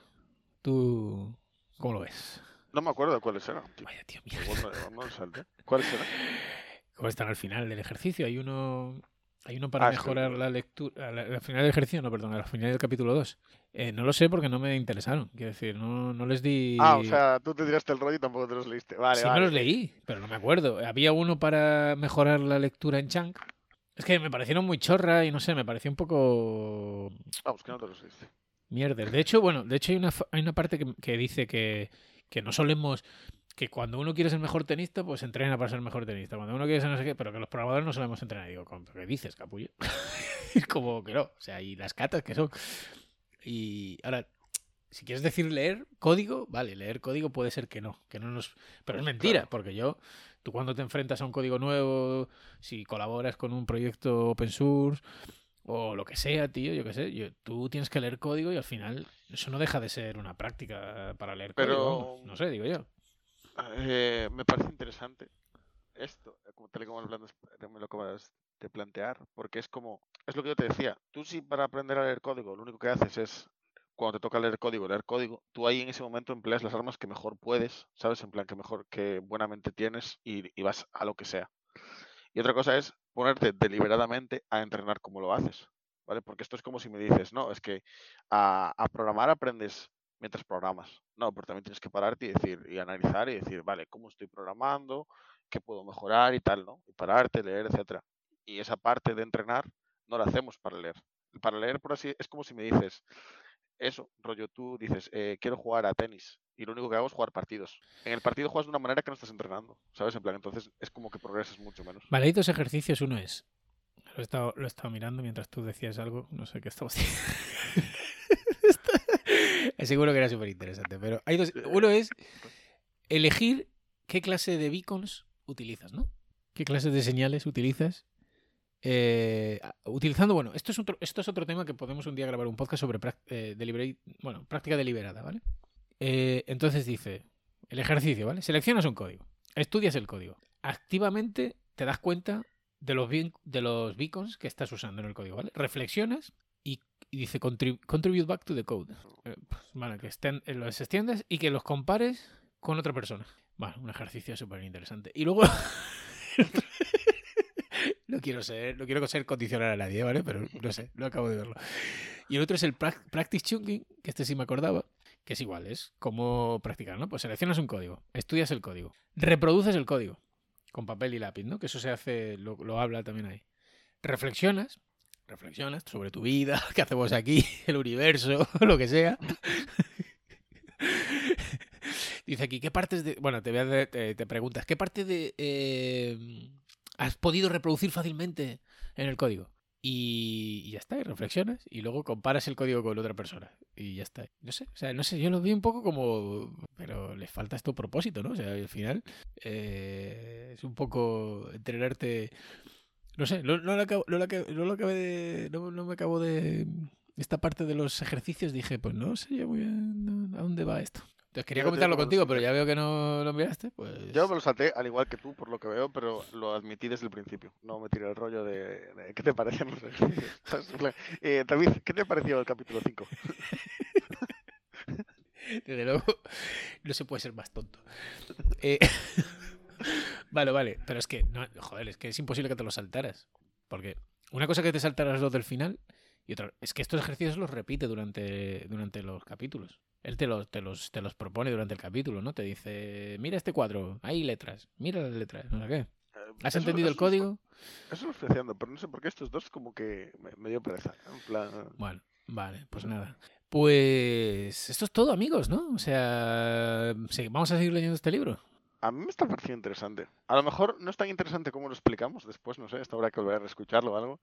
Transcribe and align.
¿Tú 0.61 1.33
cómo 1.77 1.93
lo 1.93 1.99
ves? 2.01 2.43
No 2.75 2.81
me 2.81 2.89
acuerdo 2.89 3.13
de 3.15 3.21
cuáles 3.21 3.47
eran. 3.47 3.63
tío. 3.75 3.85
Vaya 3.85 4.03
tío, 4.05 4.21
mierda. 4.25 4.71
¿Cuáles 5.63 5.93
eran? 5.93 6.05
¿Cómo 6.95 7.07
están 7.09 7.29
al 7.29 7.35
final 7.37 7.67
del 7.69 7.79
ejercicio? 7.79 8.25
Hay 8.25 8.37
uno, 8.37 9.01
hay 9.45 9.55
uno 9.57 9.69
para 9.71 9.87
Ah, 9.87 9.91
mejorar 9.91 10.31
la 10.31 10.49
lectura. 10.49 11.07
Al, 11.07 11.17
al 11.19 11.41
final 11.41 11.61
del 11.61 11.69
ejercicio, 11.69 12.01
no, 12.01 12.11
perdón, 12.11 12.33
al 12.33 12.43
final 12.43 12.69
del 12.71 12.77
capítulo 12.77 13.13
2. 13.13 13.37
no 13.93 14.03
lo 14.03 14.11
sé 14.13 14.29
porque 14.29 14.49
no 14.49 14.59
me 14.59 14.75
interesaron. 14.75 15.29
Quiero 15.29 15.53
decir, 15.53 15.75
no, 15.75 16.13
no 16.13 16.25
les 16.25 16.41
di. 16.41 16.77
Ah, 16.81 16.97
o 16.97 17.03
sea, 17.05 17.39
tú 17.39 17.53
te 17.55 17.65
tiraste 17.65 17.93
el 17.93 17.99
rollo 17.99 18.17
y 18.17 18.19
tampoco 18.19 18.47
te 18.47 18.55
los 18.55 18.67
leíste. 18.67 18.95
Vale, 18.97 19.21
sí 19.21 19.25
vale. 19.25 19.39
me 19.39 19.45
los 19.45 19.53
leí, 19.53 19.93
pero 20.05 20.19
no 20.19 20.27
me 20.27 20.35
acuerdo. 20.35 20.79
Había 20.85 21.13
uno 21.13 21.39
para 21.39 21.95
mejorar 21.97 22.41
la 22.41 22.59
lectura 22.59 22.99
en 22.99 23.07
Chunk. 23.07 23.39
Es 23.95 24.03
que 24.03 24.19
me 24.19 24.29
parecieron 24.29 24.65
muy 24.65 24.77
chorra 24.77 25.23
y 25.23 25.31
no 25.31 25.39
sé, 25.39 25.55
me 25.55 25.63
pareció 25.63 25.89
un 25.89 25.95
poco 25.95 27.09
Vamos, 27.45 27.63
que 27.63 27.71
no 27.71 27.77
te 27.77 27.87
los 27.87 28.01
leíste. 28.01 28.27
mierder. 28.67 29.11
De 29.11 29.19
hecho, 29.21 29.39
bueno, 29.39 29.63
de 29.63 29.77
hecho 29.77 29.93
hay 29.93 29.97
una, 29.97 30.09
hay 30.31 30.41
una 30.41 30.51
parte 30.53 30.77
que, 30.77 30.93
que 31.01 31.15
dice 31.17 31.47
que, 31.47 31.89
que 32.29 32.41
no 32.41 32.51
solemos 32.51 33.03
que 33.55 33.69
cuando 33.69 33.99
uno 33.99 34.13
quiere 34.13 34.29
ser 34.29 34.39
mejor 34.39 34.65
tenista, 34.65 35.03
pues 35.03 35.23
entrena 35.23 35.57
para 35.57 35.69
ser 35.69 35.79
mejor 35.81 36.05
tenista. 36.05 36.35
Cuando 36.35 36.53
uno 36.55 36.65
quiere 36.65 36.81
ser 36.81 36.89
no 36.89 36.97
sé 36.97 37.05
qué, 37.05 37.15
pero 37.15 37.31
que 37.31 37.39
los 37.39 37.47
programadores 37.47 37.85
no 37.85 37.93
solemos 37.93 38.21
entrenar. 38.21 38.49
Digo, 38.49 38.65
¿cómo- 38.65 38.83
¿qué 38.93 39.05
dices, 39.05 39.35
capullo? 39.35 39.69
como 40.69 41.03
que 41.03 41.13
no. 41.13 41.21
O 41.21 41.31
sea, 41.39 41.61
y 41.61 41.75
las 41.75 41.93
catas 41.93 42.21
que 42.23 42.35
son. 42.35 42.49
Y 43.43 43.97
ahora, 44.03 44.27
si 44.89 45.05
quieres 45.05 45.21
decir 45.23 45.51
leer 45.51 45.87
código, 45.99 46.47
vale, 46.49 46.75
leer 46.75 46.99
código 46.99 47.29
puede 47.29 47.51
ser 47.51 47.67
que 47.67 47.81
no, 47.81 48.01
que 48.09 48.19
no 48.19 48.29
nos... 48.29 48.55
Pero 48.83 48.99
es 48.99 49.05
mentira, 49.05 49.41
Claro. 49.41 49.49
porque 49.49 49.75
yo, 49.75 49.97
tú 50.43 50.51
cuando 50.51 50.75
te 50.75 50.81
enfrentas 50.81 51.21
a 51.21 51.25
un 51.25 51.31
código 51.31 51.59
nuevo, 51.59 52.27
si 52.59 52.83
colaboras 52.85 53.37
con 53.37 53.53
un 53.53 53.65
proyecto 53.65 54.29
open 54.29 54.49
source 54.49 55.01
o 55.65 55.95
lo 55.95 56.05
que 56.05 56.15
sea, 56.15 56.47
tío, 56.47 56.73
yo 56.73 56.83
qué 56.83 56.93
sé, 56.93 57.11
yo- 57.11 57.31
tú 57.43 57.69
tienes 57.69 57.89
que 57.89 57.99
leer 57.99 58.19
código 58.19 58.51
y 58.51 58.57
al 58.57 58.63
final 58.63 59.07
eso 59.29 59.49
no 59.51 59.59
deja 59.59 59.79
de 59.79 59.89
ser 59.89 60.17
una 60.17 60.35
práctica 60.35 61.15
para 61.17 61.35
leer 61.35 61.53
código. 61.53 61.73
Pero- 61.73 61.85
vamos. 61.99 62.25
No 62.25 62.35
sé, 62.35 62.49
digo 62.49 62.65
yo. 62.65 62.85
Eh, 63.77 64.29
me 64.31 64.45
parece 64.45 64.69
interesante 64.69 65.29
esto, 65.95 66.37
eh, 66.45 66.51
como 66.53 66.67
tal 66.69 66.83
y 66.83 66.85
como 66.85 67.01
me 67.01 67.79
lo 67.79 67.85
acabas 67.85 68.31
de 68.59 68.69
plantear, 68.69 69.17
porque 69.33 69.59
es 69.59 69.67
como, 69.69 70.01
es 70.25 70.35
lo 70.35 70.43
que 70.43 70.49
yo 70.49 70.55
te 70.55 70.67
decía, 70.67 70.97
tú 71.11 71.23
si 71.23 71.41
para 71.41 71.63
aprender 71.63 71.97
a 71.97 72.03
leer 72.03 72.21
código 72.21 72.55
lo 72.55 72.63
único 72.63 72.77
que 72.79 72.89
haces 72.89 73.17
es, 73.17 73.49
cuando 73.95 74.19
te 74.19 74.21
toca 74.23 74.39
leer 74.39 74.59
código, 74.59 74.87
leer 74.89 75.05
código, 75.05 75.41
tú 75.53 75.67
ahí 75.67 75.81
en 75.81 75.89
ese 75.89 76.03
momento 76.03 76.33
empleas 76.33 76.63
las 76.63 76.73
armas 76.73 76.97
que 76.97 77.07
mejor 77.07 77.37
puedes, 77.37 77.87
¿sabes? 77.93 78.21
En 78.23 78.31
plan, 78.31 78.45
que 78.45 78.55
mejor, 78.55 78.85
que 78.89 79.19
buenamente 79.19 79.71
tienes 79.71 80.19
y, 80.25 80.51
y 80.59 80.63
vas 80.63 80.85
a 80.91 81.05
lo 81.05 81.13
que 81.15 81.23
sea. 81.23 81.49
Y 82.33 82.41
otra 82.41 82.53
cosa 82.53 82.77
es 82.77 82.93
ponerte 83.15 83.53
deliberadamente 83.53 84.43
a 84.49 84.61
entrenar 84.61 84.99
como 84.99 85.21
lo 85.21 85.33
haces, 85.33 85.67
¿vale? 86.05 86.21
Porque 86.21 86.43
esto 86.43 86.57
es 86.57 86.61
como 86.61 86.79
si 86.79 86.89
me 86.89 86.99
dices, 86.99 87.31
no, 87.31 87.49
es 87.49 87.61
que 87.61 87.81
a, 88.29 88.75
programar 88.91 89.29
aprendes 89.29 89.89
mientras 90.19 90.43
programas. 90.43 91.01
No, 91.15 91.31
pero 91.31 91.47
también 91.47 91.63
tienes 91.63 91.79
que 91.79 91.89
pararte 91.89 92.25
y 92.25 92.33
decir, 92.33 92.61
y 92.69 92.77
analizar 92.77 93.29
y 93.29 93.39
decir, 93.39 93.63
vale, 93.63 93.87
¿cómo 93.87 94.09
estoy 94.09 94.27
programando? 94.27 95.07
¿Qué 95.49 95.61
puedo 95.61 95.85
mejorar 95.85 96.35
y 96.35 96.41
tal, 96.41 96.65
¿no? 96.65 96.81
Y 96.85 96.91
pararte, 96.91 97.41
leer, 97.41 97.67
etcétera. 97.67 98.03
Y 98.45 98.59
esa 98.59 98.75
parte 98.75 99.15
de 99.15 99.23
entrenar 99.23 99.63
no 100.07 100.17
la 100.17 100.25
hacemos 100.25 100.57
para 100.57 100.77
leer. 100.77 100.95
Para 101.41 101.57
leer, 101.57 101.79
por 101.79 101.93
así, 101.93 102.13
es 102.19 102.27
como 102.27 102.43
si 102.43 102.53
me 102.53 102.63
dices, 102.63 103.01
eso, 103.79 104.09
rollo, 104.19 104.49
tú 104.49 104.77
dices, 104.77 105.09
eh, 105.13 105.37
quiero 105.39 105.55
jugar 105.55 105.85
a 105.85 105.93
tenis 105.93 106.37
y 106.57 106.65
lo 106.65 106.71
único 106.71 106.89
que 106.89 106.95
hago 106.95 107.07
es 107.07 107.13
jugar 107.13 107.31
partidos. 107.31 107.79
En 108.03 108.13
el 108.13 108.21
partido 108.21 108.49
juegas 108.49 108.65
de 108.67 108.69
una 108.69 108.79
manera 108.79 109.01
que 109.01 109.11
no 109.11 109.15
estás 109.15 109.29
entrenando, 109.29 109.77
¿sabes? 109.93 110.15
En 110.15 110.21
plan, 110.21 110.35
entonces 110.35 110.69
es 110.79 110.89
como 110.89 111.09
que 111.09 111.19
progresas 111.19 111.59
mucho 111.59 111.83
menos. 111.83 112.03
Vale, 112.09 112.25
hay 112.25 112.31
dos 112.31 112.49
ejercicios. 112.49 113.01
Uno 113.01 113.17
es. 113.17 113.45
Lo 114.15 114.21
he 114.21 114.67
estado, 114.67 114.91
mirando 114.91 115.21
mientras 115.21 115.49
tú 115.49 115.63
decías 115.63 115.99
algo. 115.99 116.27
No 116.31 116.45
sé 116.45 116.61
qué 116.61 116.69
estamos. 116.69 116.93
Seguro 119.79 120.13
que 120.13 120.17
era 120.17 120.29
súper 120.29 120.47
interesante. 120.49 120.97
Pero 120.97 121.21
hay 121.25 121.37
dos. 121.37 121.51
Uno 121.65 121.89
es 121.89 122.09
elegir 123.09 123.67
qué 124.07 124.21
clase 124.21 124.57
de 124.57 124.69
beacons 124.69 125.25
utilizas, 125.45 125.91
¿no? 125.93 126.09
¿Qué 126.53 126.63
clases 126.63 126.93
de 126.93 127.01
señales 127.01 127.45
utilizas? 127.45 128.05
Eh, 128.81 129.59
utilizando, 129.83 130.33
bueno, 130.33 130.53
esto 130.53 130.71
es, 130.71 130.79
otro, 130.79 130.97
esto 131.01 131.21
es 131.21 131.27
otro 131.27 131.45
tema 131.45 131.65
que 131.65 131.73
podemos 131.73 132.05
un 132.05 132.15
día 132.15 132.27
grabar 132.27 132.47
un 132.47 132.55
podcast 132.55 132.81
sobre 132.81 132.99
eh, 133.27 133.95
bueno, 134.21 134.45
práctica 134.45 134.77
deliberada, 134.77 135.21
¿vale? 135.23 135.41
Eh, 135.99 136.43
entonces 136.47 136.85
dice, 136.85 137.25
el 137.69 137.79
ejercicio, 137.79 138.27
¿vale? 138.27 138.41
Seleccionas 138.41 138.85
un 138.85 138.95
código, 138.95 139.25
estudias 139.55 139.95
el 139.95 140.07
código, 140.07 140.37
activamente 140.61 141.55
te 141.75 141.85
das 141.85 141.99
cuenta 141.99 142.43
de 142.79 142.93
los, 142.93 143.09
de 143.09 143.61
los 143.61 143.95
beacons 143.95 144.37
que 144.37 144.47
estás 144.47 144.71
usando 144.71 145.01
en 145.01 145.07
el 145.07 145.13
código, 145.13 145.37
¿vale? 145.37 145.51
Reflexionas 145.53 146.33
y, 146.63 146.79
dice 147.11 147.39
contrib 147.39 147.79
contribute 147.85 148.25
back 148.25 148.43
to 148.43 148.55
the 148.55 148.63
code. 148.63 148.93
Eh, 149.23 149.35
pues, 149.47 149.61
vale, 149.73 149.97
que 149.97 150.07
estén, 150.07 150.43
los 150.45 150.81
extiendas 150.81 151.25
y 151.29 151.37
que 151.37 151.49
los 151.49 151.63
compares 151.63 152.29
con 152.59 152.77
otra 152.77 152.93
persona. 152.93 153.25
Bueno, 153.57 153.75
un 153.81 153.89
ejercicio 153.89 154.35
súper 154.35 154.63
interesante. 154.63 155.11
Y 155.13 155.23
luego... 155.23 155.43
no 158.07 158.19
quiero 158.19 158.43
ser, 158.43 158.77
no 158.77 158.85
quiero 158.85 159.05
ser 159.07 159.25
condicionar 159.25 159.71
a 159.71 159.77
nadie, 159.77 160.03
¿vale? 160.03 160.23
Pero 160.23 160.45
no 160.61 160.71
sé, 160.71 160.91
no 160.95 161.05
acabo 161.05 161.29
de 161.29 161.37
verlo. 161.37 161.55
Y 162.27 162.35
el 162.35 162.41
otro 162.41 162.55
es 162.55 162.63
el 162.63 162.73
Practice 162.73 163.45
Chunking, 163.45 163.85
que 164.03 164.09
este 164.09 164.25
sí 164.25 164.35
me 164.35 164.43
acordaba, 164.43 164.83
que 165.25 165.33
es 165.33 165.41
igual, 165.41 165.67
es 165.67 165.93
como 165.99 166.59
practicar, 166.63 166.97
¿no? 166.99 167.09
Pues 167.09 167.23
seleccionas 167.23 167.57
un 167.57 167.67
código, 167.67 168.03
estudias 168.13 168.51
el 168.51 168.61
código, 168.61 168.93
reproduces 169.15 169.75
el 169.75 169.85
código 169.85 170.19
con 170.71 170.85
papel 170.85 171.13
y 171.15 171.19
lápiz, 171.19 171.43
¿no? 171.43 171.57
Que 171.57 171.65
eso 171.65 171.79
se 171.79 171.89
hace, 171.89 172.37
lo, 172.37 172.79
habla 172.79 173.03
también 173.03 173.25
ahí. 173.25 173.43
Reflexionas, 174.03 174.79
reflexionas 175.27 175.83
sobre 175.89 176.11
tu 176.11 176.21
vida, 176.21 176.63
qué 176.75 176.81
hacemos 176.83 177.11
aquí, 177.11 177.43
el 177.67 177.77
universo, 177.77 178.47
lo 178.61 178.77
que 178.77 178.87
sea. 178.87 179.17
Dice 182.27 182.43
aquí, 182.43 182.59
¿qué 182.59 182.71
partes 182.71 183.03
de. 183.03 183.15
Bueno, 183.19 183.41
te, 183.41 183.87
te, 183.87 184.15
te 184.15 184.25
preguntas, 184.25 184.65
¿qué 184.65 184.75
parte 184.75 185.05
de. 185.05 185.33
Eh, 185.37 186.51
has 186.97 187.15
podido 187.17 187.49
reproducir 187.49 187.91
fácilmente 187.91 188.59
en 188.95 189.07
el 189.07 189.17
código? 189.17 189.49
Y, 189.87 190.71
ya 190.71 190.79
está, 190.79 190.97
y 190.97 191.03
reflexionas 191.03 191.63
y 191.69 191.81
luego 191.81 192.03
comparas 192.03 192.47
el 192.47 192.55
código 192.55 192.81
con 192.81 192.97
otra 192.97 193.13
persona 193.13 193.51
y 193.75 193.93
ya 193.93 194.01
está. 194.01 194.25
No 194.41 194.51
sé, 194.51 194.63
o 194.73 194.75
sea, 194.75 194.93
no 194.93 195.03
sé, 195.03 195.19
yo 195.19 195.29
lo 195.29 195.41
vi 195.41 195.53
un 195.53 195.61
poco 195.61 195.83
como, 195.83 196.57
pero 196.75 197.15
le 197.15 197.27
falta 197.27 197.55
esto 197.55 197.75
propósito, 197.75 198.23
¿no? 198.23 198.31
O 198.31 198.35
sea, 198.35 198.53
al 198.53 198.67
final 198.67 199.03
eh, 199.43 200.53
es 200.57 200.63
un 200.63 200.73
poco 200.73 201.51
entrenarte, 201.53 202.31
no 203.15 203.27
sé, 203.27 203.43
no, 203.43 203.59
no, 203.59 203.75
lo, 203.75 203.83
acabo, 203.83 204.03
no, 204.07 204.17
no 204.17 204.73
acabé 204.73 204.93
de, 204.95 205.49
no, 205.51 205.69
no, 205.69 205.85
me 205.85 205.93
acabo 205.93 206.19
de 206.19 206.65
esta 207.15 207.37
parte 207.37 207.65
de 207.65 207.75
los 207.75 208.01
ejercicios 208.01 208.53
dije, 208.53 208.79
pues 208.79 208.95
no 208.95 209.15
sé 209.15 209.35
yo 209.35 209.47
muy 209.47 209.59
bien 209.59 210.33
a 210.35 210.41
dónde 210.41 210.63
va 210.63 210.81
esto. 210.81 211.01
Entonces 211.35 211.47
quería 211.47 211.65
comentarlo 211.65 211.97
contigo, 211.97 212.25
pero 212.25 212.39
ya 212.39 212.53
veo 212.53 212.65
que 212.65 212.75
no 212.75 213.21
lo 213.25 213.33
miraste. 213.33 213.69
Pues... 213.71 214.13
Yo 214.13 214.25
me 214.29 214.35
lo 214.35 214.39
salté, 214.39 214.71
al 214.73 214.85
igual 214.85 215.05
que 215.09 215.17
tú, 215.17 215.33
por 215.33 215.49
lo 215.49 215.59
que 215.59 215.67
veo, 215.67 215.91
pero 215.91 216.23
lo 216.31 216.53
admití 216.53 216.87
desde 216.87 217.07
el 217.07 217.11
principio. 217.11 217.51
No 217.61 217.77
me 217.77 217.89
tiré 217.89 218.09
el 218.09 218.15
rollo 218.15 218.45
de, 218.45 218.93
de 218.93 219.13
¿qué 219.13 219.21
te 219.21 219.31
ejercicios? 219.31 219.93
eh, 221.21 221.43
David, 221.45 221.71
¿qué 221.83 221.93
te 221.93 222.05
pareció 222.05 222.39
el 222.39 222.45
capítulo 222.45 222.79
5? 222.79 223.07
Desde 225.65 225.83
luego, 225.83 226.05
no 226.83 226.93
se 226.93 227.03
puede 227.03 227.19
ser 227.19 227.33
más 227.33 227.51
tonto. 227.51 227.79
Eh... 228.61 228.79
vale, 230.31 230.51
vale, 230.51 230.79
pero 230.87 230.99
es 230.99 231.07
que, 231.07 231.23
no, 231.23 231.45
joder, 231.57 231.89
es 231.89 231.97
que 231.97 232.07
es 232.07 232.17
imposible 232.17 232.47
que 232.47 232.55
te 232.55 232.63
lo 232.63 232.71
saltaras. 232.71 233.27
Porque 233.67 233.97
una 234.31 234.47
cosa 234.47 234.63
que 234.63 234.71
te 234.71 234.79
saltaras 234.79 235.19
los 235.19 235.33
del 235.33 235.43
final 235.43 235.79
y 236.27 236.33
otra, 236.33 236.53
es 236.61 236.73
que 236.73 236.81
estos 236.81 236.99
ejercicios 236.99 237.37
los 237.37 237.49
repite 237.49 237.87
durante, 237.87 238.65
durante 238.69 239.03
los 239.03 239.23
capítulos. 239.23 239.79
Él 240.03 240.17
te 240.17 240.27
los, 240.27 240.47
te, 240.49 240.61
los, 240.61 240.91
te 240.91 241.01
los 241.01 241.13
propone 241.13 241.51
durante 241.51 241.73
el 241.73 241.79
capítulo, 241.79 242.21
¿no? 242.21 242.33
Te 242.33 242.43
dice, 242.43 243.17
mira 243.19 243.37
este 243.37 243.53
cuadro, 243.53 243.99
hay 244.01 244.23
letras, 244.23 244.67
mira 244.77 245.01
las 245.01 245.13
letras, 245.13 245.51
no 245.51 245.61
sé 245.61 245.67
qué. 245.67 245.87
¿Has 246.43 246.55
eso, 246.55 246.59
entendido 246.59 246.87
eso 246.87 246.93
el 246.93 246.97
código? 246.97 247.39
Eso 247.91 248.05
lo 248.05 248.11
estoy 248.11 248.29
haciendo, 248.29 248.55
pero 248.55 248.71
no 248.71 248.77
sé 248.77 248.87
por 248.87 249.01
qué 249.01 249.07
estos 249.07 249.31
dos 249.31 249.49
como 249.49 249.73
que 249.73 250.11
me, 250.19 250.31
me 250.37 250.49
dio 250.49 250.61
pereza. 250.61 250.93
En 251.13 251.19
plan... 251.21 251.49
Bueno, 251.77 252.01
vale, 252.27 252.65
pues 252.69 252.85
nada. 252.85 253.17
Pues 253.49 254.69
esto 254.69 254.85
es 254.85 254.91
todo, 254.91 255.11
amigos, 255.11 255.49
¿no? 255.49 255.69
O 255.73 255.79
sea, 255.79 256.93
sí, 257.09 257.27
vamos 257.27 257.51
a 257.51 257.57
seguir 257.57 257.73
leyendo 257.73 257.95
este 257.95 258.11
libro. 258.11 258.39
A 258.81 258.91
mí 258.91 258.99
me 258.99 259.09
está 259.09 259.25
pareciendo 259.27 259.57
interesante. 259.57 260.07
A 260.27 260.35
lo 260.35 260.43
mejor 260.43 260.77
no 260.79 260.89
es 260.89 260.97
tan 260.97 261.09
interesante 261.09 261.51
como 261.51 261.67
lo 261.67 261.73
explicamos 261.73 262.25
después, 262.25 262.59
no 262.59 262.67
sé, 262.67 262.81
esta 262.81 262.95
habrá 262.95 263.09
que 263.09 263.19
volver 263.19 263.37
a 263.37 263.39
reescucharlo 263.39 263.93
o 263.93 263.97
algo. 263.97 264.19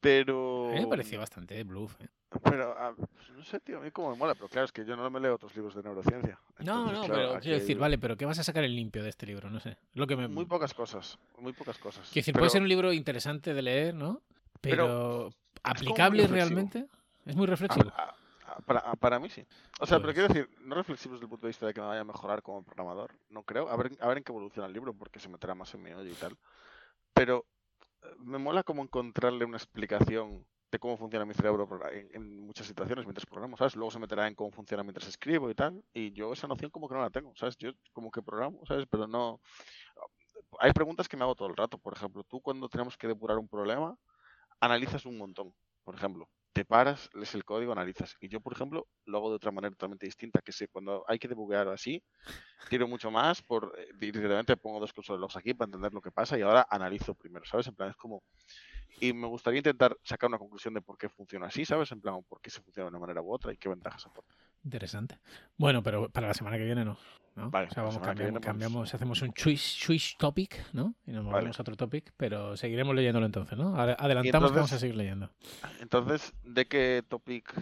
Pero. 0.00 0.70
A 0.70 0.74
mí 0.74 0.80
me 0.80 0.86
pareció 0.86 1.18
bastante 1.18 1.62
bluff. 1.64 1.94
¿eh? 2.00 2.08
Pero, 2.44 2.76
a, 2.78 2.94
no 3.34 3.44
sé, 3.44 3.60
tío, 3.60 3.78
a 3.78 3.80
mí 3.80 3.90
como 3.90 4.10
me 4.10 4.16
mola, 4.16 4.34
pero 4.34 4.48
claro, 4.48 4.66
es 4.66 4.72
que 4.72 4.84
yo 4.84 4.94
no 4.96 5.08
me 5.10 5.20
leo 5.20 5.34
otros 5.36 5.54
libros 5.56 5.74
de 5.74 5.82
neurociencia. 5.82 6.38
Entonces, 6.58 6.66
no, 6.66 6.84
no, 6.92 7.04
claro, 7.06 7.14
pero 7.30 7.40
quiero 7.40 7.58
decir, 7.58 7.76
hay 7.76 7.80
vale, 7.80 7.98
pero 7.98 8.16
¿qué 8.16 8.26
vas 8.26 8.38
a 8.38 8.44
sacar 8.44 8.64
en 8.64 8.74
limpio 8.74 9.02
de 9.02 9.08
este 9.08 9.26
libro? 9.26 9.48
No 9.48 9.58
sé. 9.60 9.76
Lo 9.94 10.06
que 10.06 10.16
me... 10.16 10.28
Muy 10.28 10.44
pocas 10.44 10.74
cosas, 10.74 11.18
muy 11.38 11.52
pocas 11.54 11.78
cosas. 11.78 12.02
Quiero 12.10 12.22
decir, 12.22 12.34
pero, 12.34 12.42
puede 12.42 12.50
ser 12.50 12.62
un 12.62 12.68
libro 12.68 12.92
interesante 12.92 13.54
de 13.54 13.62
leer, 13.62 13.94
¿no? 13.94 14.20
Pero, 14.60 15.30
aplicable 15.62 16.22
reflexivo. 16.24 16.34
realmente. 16.34 16.86
Es 17.24 17.36
muy 17.36 17.46
reflexivo. 17.46 17.90
a- 17.96 18.10
a- 18.10 18.60
para, 18.66 18.92
para 18.94 19.18
mí 19.18 19.28
sí. 19.30 19.44
O 19.80 19.86
sea, 19.86 19.98
pero 19.98 20.12
Pues- 20.12 20.14
quiero 20.14 20.28
decir, 20.28 20.50
no 20.66 20.74
reflexivo 20.74 21.14
desde 21.14 21.24
el 21.24 21.30
punto 21.30 21.46
de 21.46 21.50
vista 21.50 21.66
de 21.66 21.74
que 21.74 21.80
me 21.80 21.86
vaya 21.86 22.00
a 22.02 22.04
mejorar 22.04 22.42
como 22.42 22.62
programador, 22.64 23.12
no 23.30 23.42
creo. 23.44 23.68
A 23.68 23.76
ver, 23.76 23.92
a 24.00 24.08
ver 24.08 24.18
en 24.18 24.24
qué 24.24 24.32
evoluciona 24.32 24.66
el 24.66 24.72
libro, 24.74 24.92
porque 24.94 25.20
se 25.20 25.28
meterá 25.28 25.54
más 25.54 25.72
en 25.74 25.82
mi 25.82 25.92
hoyo 25.92 26.10
y 26.10 26.14
tal. 26.14 26.36
Pero 27.14 27.46
me 28.18 28.38
mola 28.38 28.62
como 28.62 28.82
encontrarle 28.82 29.44
una 29.44 29.56
explicación 29.56 30.46
de 30.70 30.78
cómo 30.78 30.96
funciona 30.96 31.24
mi 31.24 31.34
cerebro 31.34 31.68
en 32.12 32.46
muchas 32.46 32.66
situaciones 32.66 33.04
mientras 33.04 33.26
programo, 33.26 33.56
¿sabes? 33.56 33.76
Luego 33.76 33.90
se 33.90 33.98
meterá 33.98 34.26
en 34.26 34.34
cómo 34.34 34.50
funciona 34.50 34.82
mientras 34.82 35.08
escribo 35.08 35.48
y 35.50 35.54
tal. 35.54 35.84
Y 35.92 36.12
yo 36.12 36.32
esa 36.32 36.48
noción 36.48 36.70
como 36.70 36.88
que 36.88 36.94
no 36.94 37.00
la 37.00 37.10
tengo, 37.10 37.34
¿sabes? 37.36 37.56
Yo 37.56 37.70
como 37.92 38.10
que 38.10 38.22
programo, 38.22 38.60
¿sabes? 38.66 38.86
Pero 38.90 39.06
no... 39.06 39.40
Hay 40.58 40.72
preguntas 40.72 41.08
que 41.08 41.16
me 41.16 41.24
hago 41.24 41.34
todo 41.34 41.48
el 41.48 41.56
rato. 41.56 41.78
Por 41.78 41.94
ejemplo, 41.94 42.24
tú 42.24 42.40
cuando 42.40 42.68
tenemos 42.68 42.96
que 42.96 43.06
depurar 43.06 43.38
un 43.38 43.48
problema, 43.48 43.96
analizas 44.60 45.06
un 45.06 45.18
montón. 45.18 45.54
Por 45.84 45.94
ejemplo, 45.94 46.28
te 46.56 46.64
paras, 46.64 47.10
lees 47.12 47.34
el 47.34 47.44
código, 47.44 47.72
analizas. 47.72 48.16
Y 48.18 48.28
yo, 48.28 48.40
por 48.40 48.54
ejemplo, 48.54 48.88
lo 49.04 49.18
hago 49.18 49.28
de 49.28 49.36
otra 49.36 49.50
manera 49.50 49.72
totalmente 49.72 50.06
distinta, 50.06 50.40
que 50.40 50.52
sé, 50.52 50.68
cuando 50.68 51.04
hay 51.06 51.18
que 51.18 51.28
debuguear 51.28 51.68
así, 51.68 52.02
tiro 52.70 52.88
mucho 52.88 53.10
más 53.10 53.42
por 53.42 53.74
eh, 53.78 53.88
directamente 53.94 54.56
pongo 54.56 54.80
dos 54.80 54.94
console 54.94 55.20
logs 55.20 55.36
aquí 55.36 55.52
para 55.52 55.66
entender 55.66 55.92
lo 55.92 56.00
que 56.00 56.10
pasa 56.10 56.38
y 56.38 56.40
ahora 56.40 56.66
analizo 56.70 57.14
primero, 57.14 57.44
¿sabes? 57.44 57.66
En 57.66 57.74
plan, 57.74 57.90
es 57.90 57.96
como... 57.96 58.22
Y 59.00 59.12
me 59.12 59.26
gustaría 59.26 59.58
intentar 59.58 59.98
sacar 60.02 60.28
una 60.28 60.38
conclusión 60.38 60.72
de 60.72 60.80
por 60.80 60.96
qué 60.96 61.10
funciona 61.10 61.48
así, 61.48 61.66
¿sabes? 61.66 61.92
En 61.92 62.00
plan, 62.00 62.22
por 62.26 62.40
qué 62.40 62.48
se 62.48 62.62
funciona 62.62 62.86
de 62.86 62.96
una 62.96 63.00
manera 63.00 63.20
u 63.20 63.30
otra 63.30 63.52
y 63.52 63.58
qué 63.58 63.68
ventajas 63.68 64.06
aporta. 64.06 64.34
Interesante. 64.66 65.18
Bueno, 65.56 65.80
pero 65.82 66.08
para 66.10 66.26
la 66.26 66.34
semana 66.34 66.58
que 66.58 66.64
viene 66.64 66.84
no. 66.84 66.98
¿no? 67.36 67.50
Vale, 67.50 67.68
o 67.68 67.70
sea, 67.70 67.82
vamos, 67.84 67.98
cambiamos, 67.98 68.18
viene, 68.18 68.32
pues- 68.32 68.46
cambiamos, 68.46 68.94
hacemos 68.94 69.22
un 69.22 69.32
switch, 69.36 70.16
topic, 70.18 70.56
¿no? 70.72 70.94
Y 71.06 71.12
nos 71.12 71.24
Vale. 71.24 71.36
movemos 71.36 71.58
a 71.58 71.62
otro 71.62 71.76
topic, 71.76 72.12
pero 72.16 72.56
seguiremos 72.56 72.94
leyéndolo 72.96 73.26
entonces, 73.26 73.56
¿no? 73.56 73.76
Ade- 73.76 73.94
Adelantamos 73.96 74.50
que 74.50 74.56
vamos 74.56 74.72
a 74.72 74.78
seguir 74.80 74.96
leyendo. 74.96 75.30
Entonces, 75.80 76.32
¿de 76.42 76.66
qué 76.66 77.04
topic? 77.08 77.54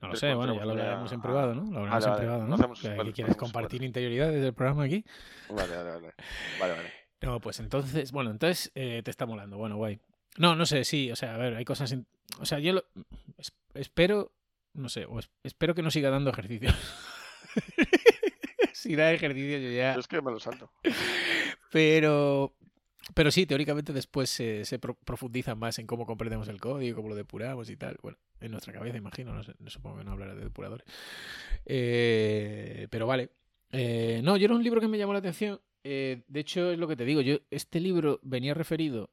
No 0.00 0.08
lo 0.08 0.16
sé, 0.16 0.34
bueno, 0.34 0.54
ya 0.54 0.64
lo 0.64 0.72
hablaremos 0.72 1.12
en 1.12 1.20
ah, 1.20 1.22
privado, 1.22 1.54
¿no? 1.54 1.60
Lo 1.70 1.78
hablaremos 1.78 2.04
vale, 2.04 2.12
en 2.14 2.18
privado, 2.18 2.46
¿no? 2.48 2.54
hacemos- 2.56 2.78
O 2.78 2.82
sea, 2.82 2.90
vale, 2.90 3.02
¿qué 3.04 3.08
lo 3.10 3.14
quieres 3.14 3.36
compartir 3.36 3.82
interioridades 3.84 4.42
del 4.42 4.52
programa 4.54 4.84
aquí? 4.84 5.04
Vale, 5.50 5.76
vale, 5.76 5.90
vale. 5.90 6.14
Vale, 6.60 6.72
vale. 6.72 6.92
No, 7.22 7.40
pues 7.40 7.60
entonces, 7.60 8.10
bueno, 8.10 8.30
entonces 8.32 8.72
eh, 8.74 9.02
te 9.04 9.10
está 9.10 9.24
molando, 9.26 9.56
bueno, 9.56 9.76
guay. 9.76 10.00
No, 10.36 10.56
no 10.56 10.66
sé, 10.66 10.84
sí, 10.84 11.12
o 11.12 11.16
sea, 11.16 11.34
a 11.36 11.38
ver, 11.38 11.54
hay 11.54 11.64
cosas, 11.64 11.92
in- 11.92 12.06
o 12.40 12.44
sea, 12.44 12.58
yo 12.58 12.72
lo- 12.72 12.84
es- 13.38 13.54
espero, 13.74 14.32
no 14.74 14.88
sé, 14.88 15.06
o 15.06 15.18
es- 15.18 15.30
espero 15.42 15.74
que 15.74 15.82
no 15.82 15.90
siga 15.90 16.10
dando 16.10 16.30
ejercicios. 16.30 16.74
si 18.72 18.96
da 18.96 19.12
ejercicios 19.12 19.62
yo 19.62 19.70
ya... 19.70 19.94
Es 19.94 20.06
que 20.08 20.20
me 20.20 20.30
lo 20.30 20.40
salto. 20.40 20.70
Pero 21.70 22.54
Pero 23.14 23.30
sí, 23.30 23.46
teóricamente 23.46 23.92
después 23.92 24.30
se, 24.30 24.64
se 24.64 24.78
pro- 24.78 24.96
profundiza 25.04 25.54
más 25.54 25.78
en 25.78 25.86
cómo 25.86 26.06
comprendemos 26.06 26.48
el 26.48 26.60
código, 26.60 26.96
cómo 26.96 27.08
lo 27.10 27.14
depuramos 27.14 27.68
y 27.70 27.76
tal. 27.76 27.96
Bueno, 28.02 28.18
en 28.40 28.50
nuestra 28.50 28.72
cabeza, 28.72 28.96
imagino, 28.96 29.32
no, 29.34 29.42
sé, 29.42 29.54
no 29.58 29.70
supongo 29.70 29.98
que 29.98 30.04
no 30.04 30.12
hablará 30.12 30.34
de 30.34 30.44
depuradores. 30.44 30.86
Eh, 31.66 32.88
pero 32.90 33.06
vale. 33.06 33.30
Eh, 33.72 34.20
no, 34.22 34.36
yo 34.36 34.44
era 34.46 34.54
un 34.54 34.62
libro 34.62 34.80
que 34.80 34.88
me 34.88 34.98
llamó 34.98 35.12
la 35.12 35.18
atención. 35.18 35.60
Eh, 35.82 36.22
de 36.28 36.40
hecho, 36.40 36.70
es 36.72 36.78
lo 36.78 36.88
que 36.88 36.96
te 36.96 37.04
digo. 37.04 37.20
Yo, 37.20 37.36
este 37.50 37.80
libro 37.80 38.20
venía 38.22 38.54
referido, 38.54 39.10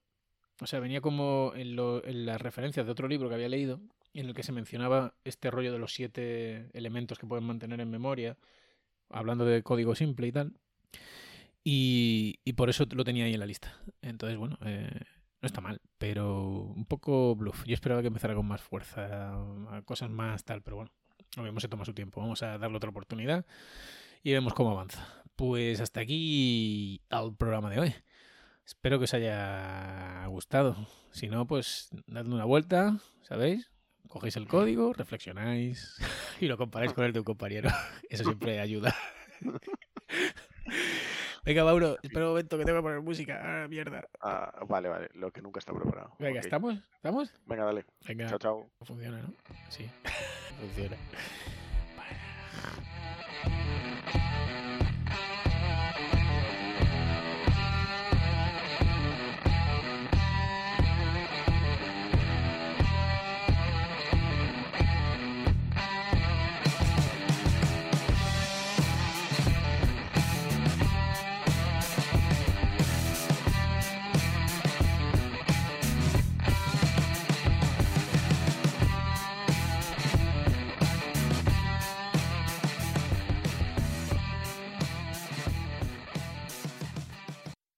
o 0.62 0.68
sea, 0.68 0.80
venía 0.80 1.02
como 1.02 1.52
en, 1.56 1.76
lo- 1.76 2.04
en 2.06 2.26
las 2.26 2.40
referencias 2.42 2.86
de 2.86 2.92
otro 2.92 3.08
libro 3.08 3.28
que 3.30 3.36
había 3.36 3.50
leído, 3.50 3.82
en 4.14 4.28
el 4.28 4.34
que 4.34 4.44
se 4.44 4.52
mencionaba 4.52 5.16
este 5.24 5.52
rollo 5.52 5.72
de 5.72 5.80
los 5.80 5.94
siete 5.94 6.70
elementos 6.74 7.20
que 7.20 7.28
pueden 7.28 7.46
mantener 7.46 7.80
en 7.82 7.90
memoria, 7.90 8.38
hablando 9.10 9.46
de 9.46 9.64
código 9.64 9.96
simple 9.96 10.28
y 10.28 10.32
tal. 10.32 10.54
Y, 11.64 12.54
por 12.54 12.70
eso 12.70 12.86
lo 12.92 13.04
tenía 13.04 13.26
ahí 13.26 13.34
en 13.34 13.40
la 13.40 13.46
lista. 13.46 13.78
Entonces, 14.02 14.38
bueno, 14.38 14.58
eh, 14.66 15.00
no 15.42 15.46
está 15.46 15.62
mal, 15.62 15.82
pero 15.98 16.44
un 16.76 16.86
poco 16.86 17.36
bluff. 17.36 17.64
Yo 17.66 17.74
esperaba 17.74 18.02
que 18.02 18.08
empezara 18.08 18.36
con 18.36 18.48
más 18.48 18.62
fuerza, 18.62 19.34
cosas 19.86 20.10
más 20.10 20.44
tal, 20.44 20.62
pero 20.62 20.78
bueno, 20.78 20.92
obviamente 21.38 21.62
se 21.62 21.68
toma 21.68 21.86
su 21.86 21.94
tiempo. 21.94 22.22
Vamos 22.22 22.44
a 22.44 22.58
darle 22.58 22.78
otra 22.78 22.90
oportunidad 22.90 23.46
y 24.24 24.32
vemos 24.32 24.54
cómo 24.54 24.72
avanza. 24.72 25.24
Pues 25.36 25.82
hasta 25.82 26.02
aquí 26.02 27.02
el 27.10 27.36
programa 27.36 27.70
de 27.70 27.80
hoy. 27.80 27.96
Espero 28.66 29.00
que 29.00 29.06
os 29.06 29.14
haya 29.14 30.26
gustado. 30.28 30.88
Si 31.12 31.28
no, 31.28 31.46
pues 31.48 31.90
dadle 32.08 32.34
una 32.34 32.46
vuelta, 32.46 33.00
¿sabéis? 33.24 33.71
Cogéis 34.08 34.36
el 34.38 34.48
código, 34.48 34.94
reflexionáis 34.94 35.98
y 36.42 36.48
lo 36.48 36.58
comparáis 36.58 36.94
con 36.94 37.06
el 37.06 37.14
de 37.14 37.20
un 37.20 37.26
compañero. 37.26 37.70
Eso 38.10 38.24
siempre 38.24 38.60
ayuda. 38.60 38.96
Venga, 41.44 41.64
Mauro, 41.64 41.98
espera 42.04 42.26
un 42.26 42.32
momento 42.32 42.58
que 42.58 42.66
tengo 42.66 42.78
que 42.80 42.84
poner 42.84 43.02
música. 43.02 43.42
Ah, 43.64 43.68
mierda. 43.68 44.08
Ah, 44.22 44.64
vale, 44.68 44.90
vale, 44.90 45.10
lo 45.16 45.32
que 45.32 45.42
nunca 45.42 45.58
está 45.60 45.74
preparado. 45.74 46.16
Venga. 46.20 46.40
¿estamos? 46.40 46.76
¿Estamos? 46.94 47.34
Venga, 47.48 47.66
dale. 47.66 47.86
Venga, 48.08 48.28
Chao, 48.28 48.38
chao. 48.38 48.70
funciona, 48.84 49.22
¿no? 49.22 49.34
Sí, 49.70 49.90
funciona. 50.60 50.98
Vale. 51.98 52.92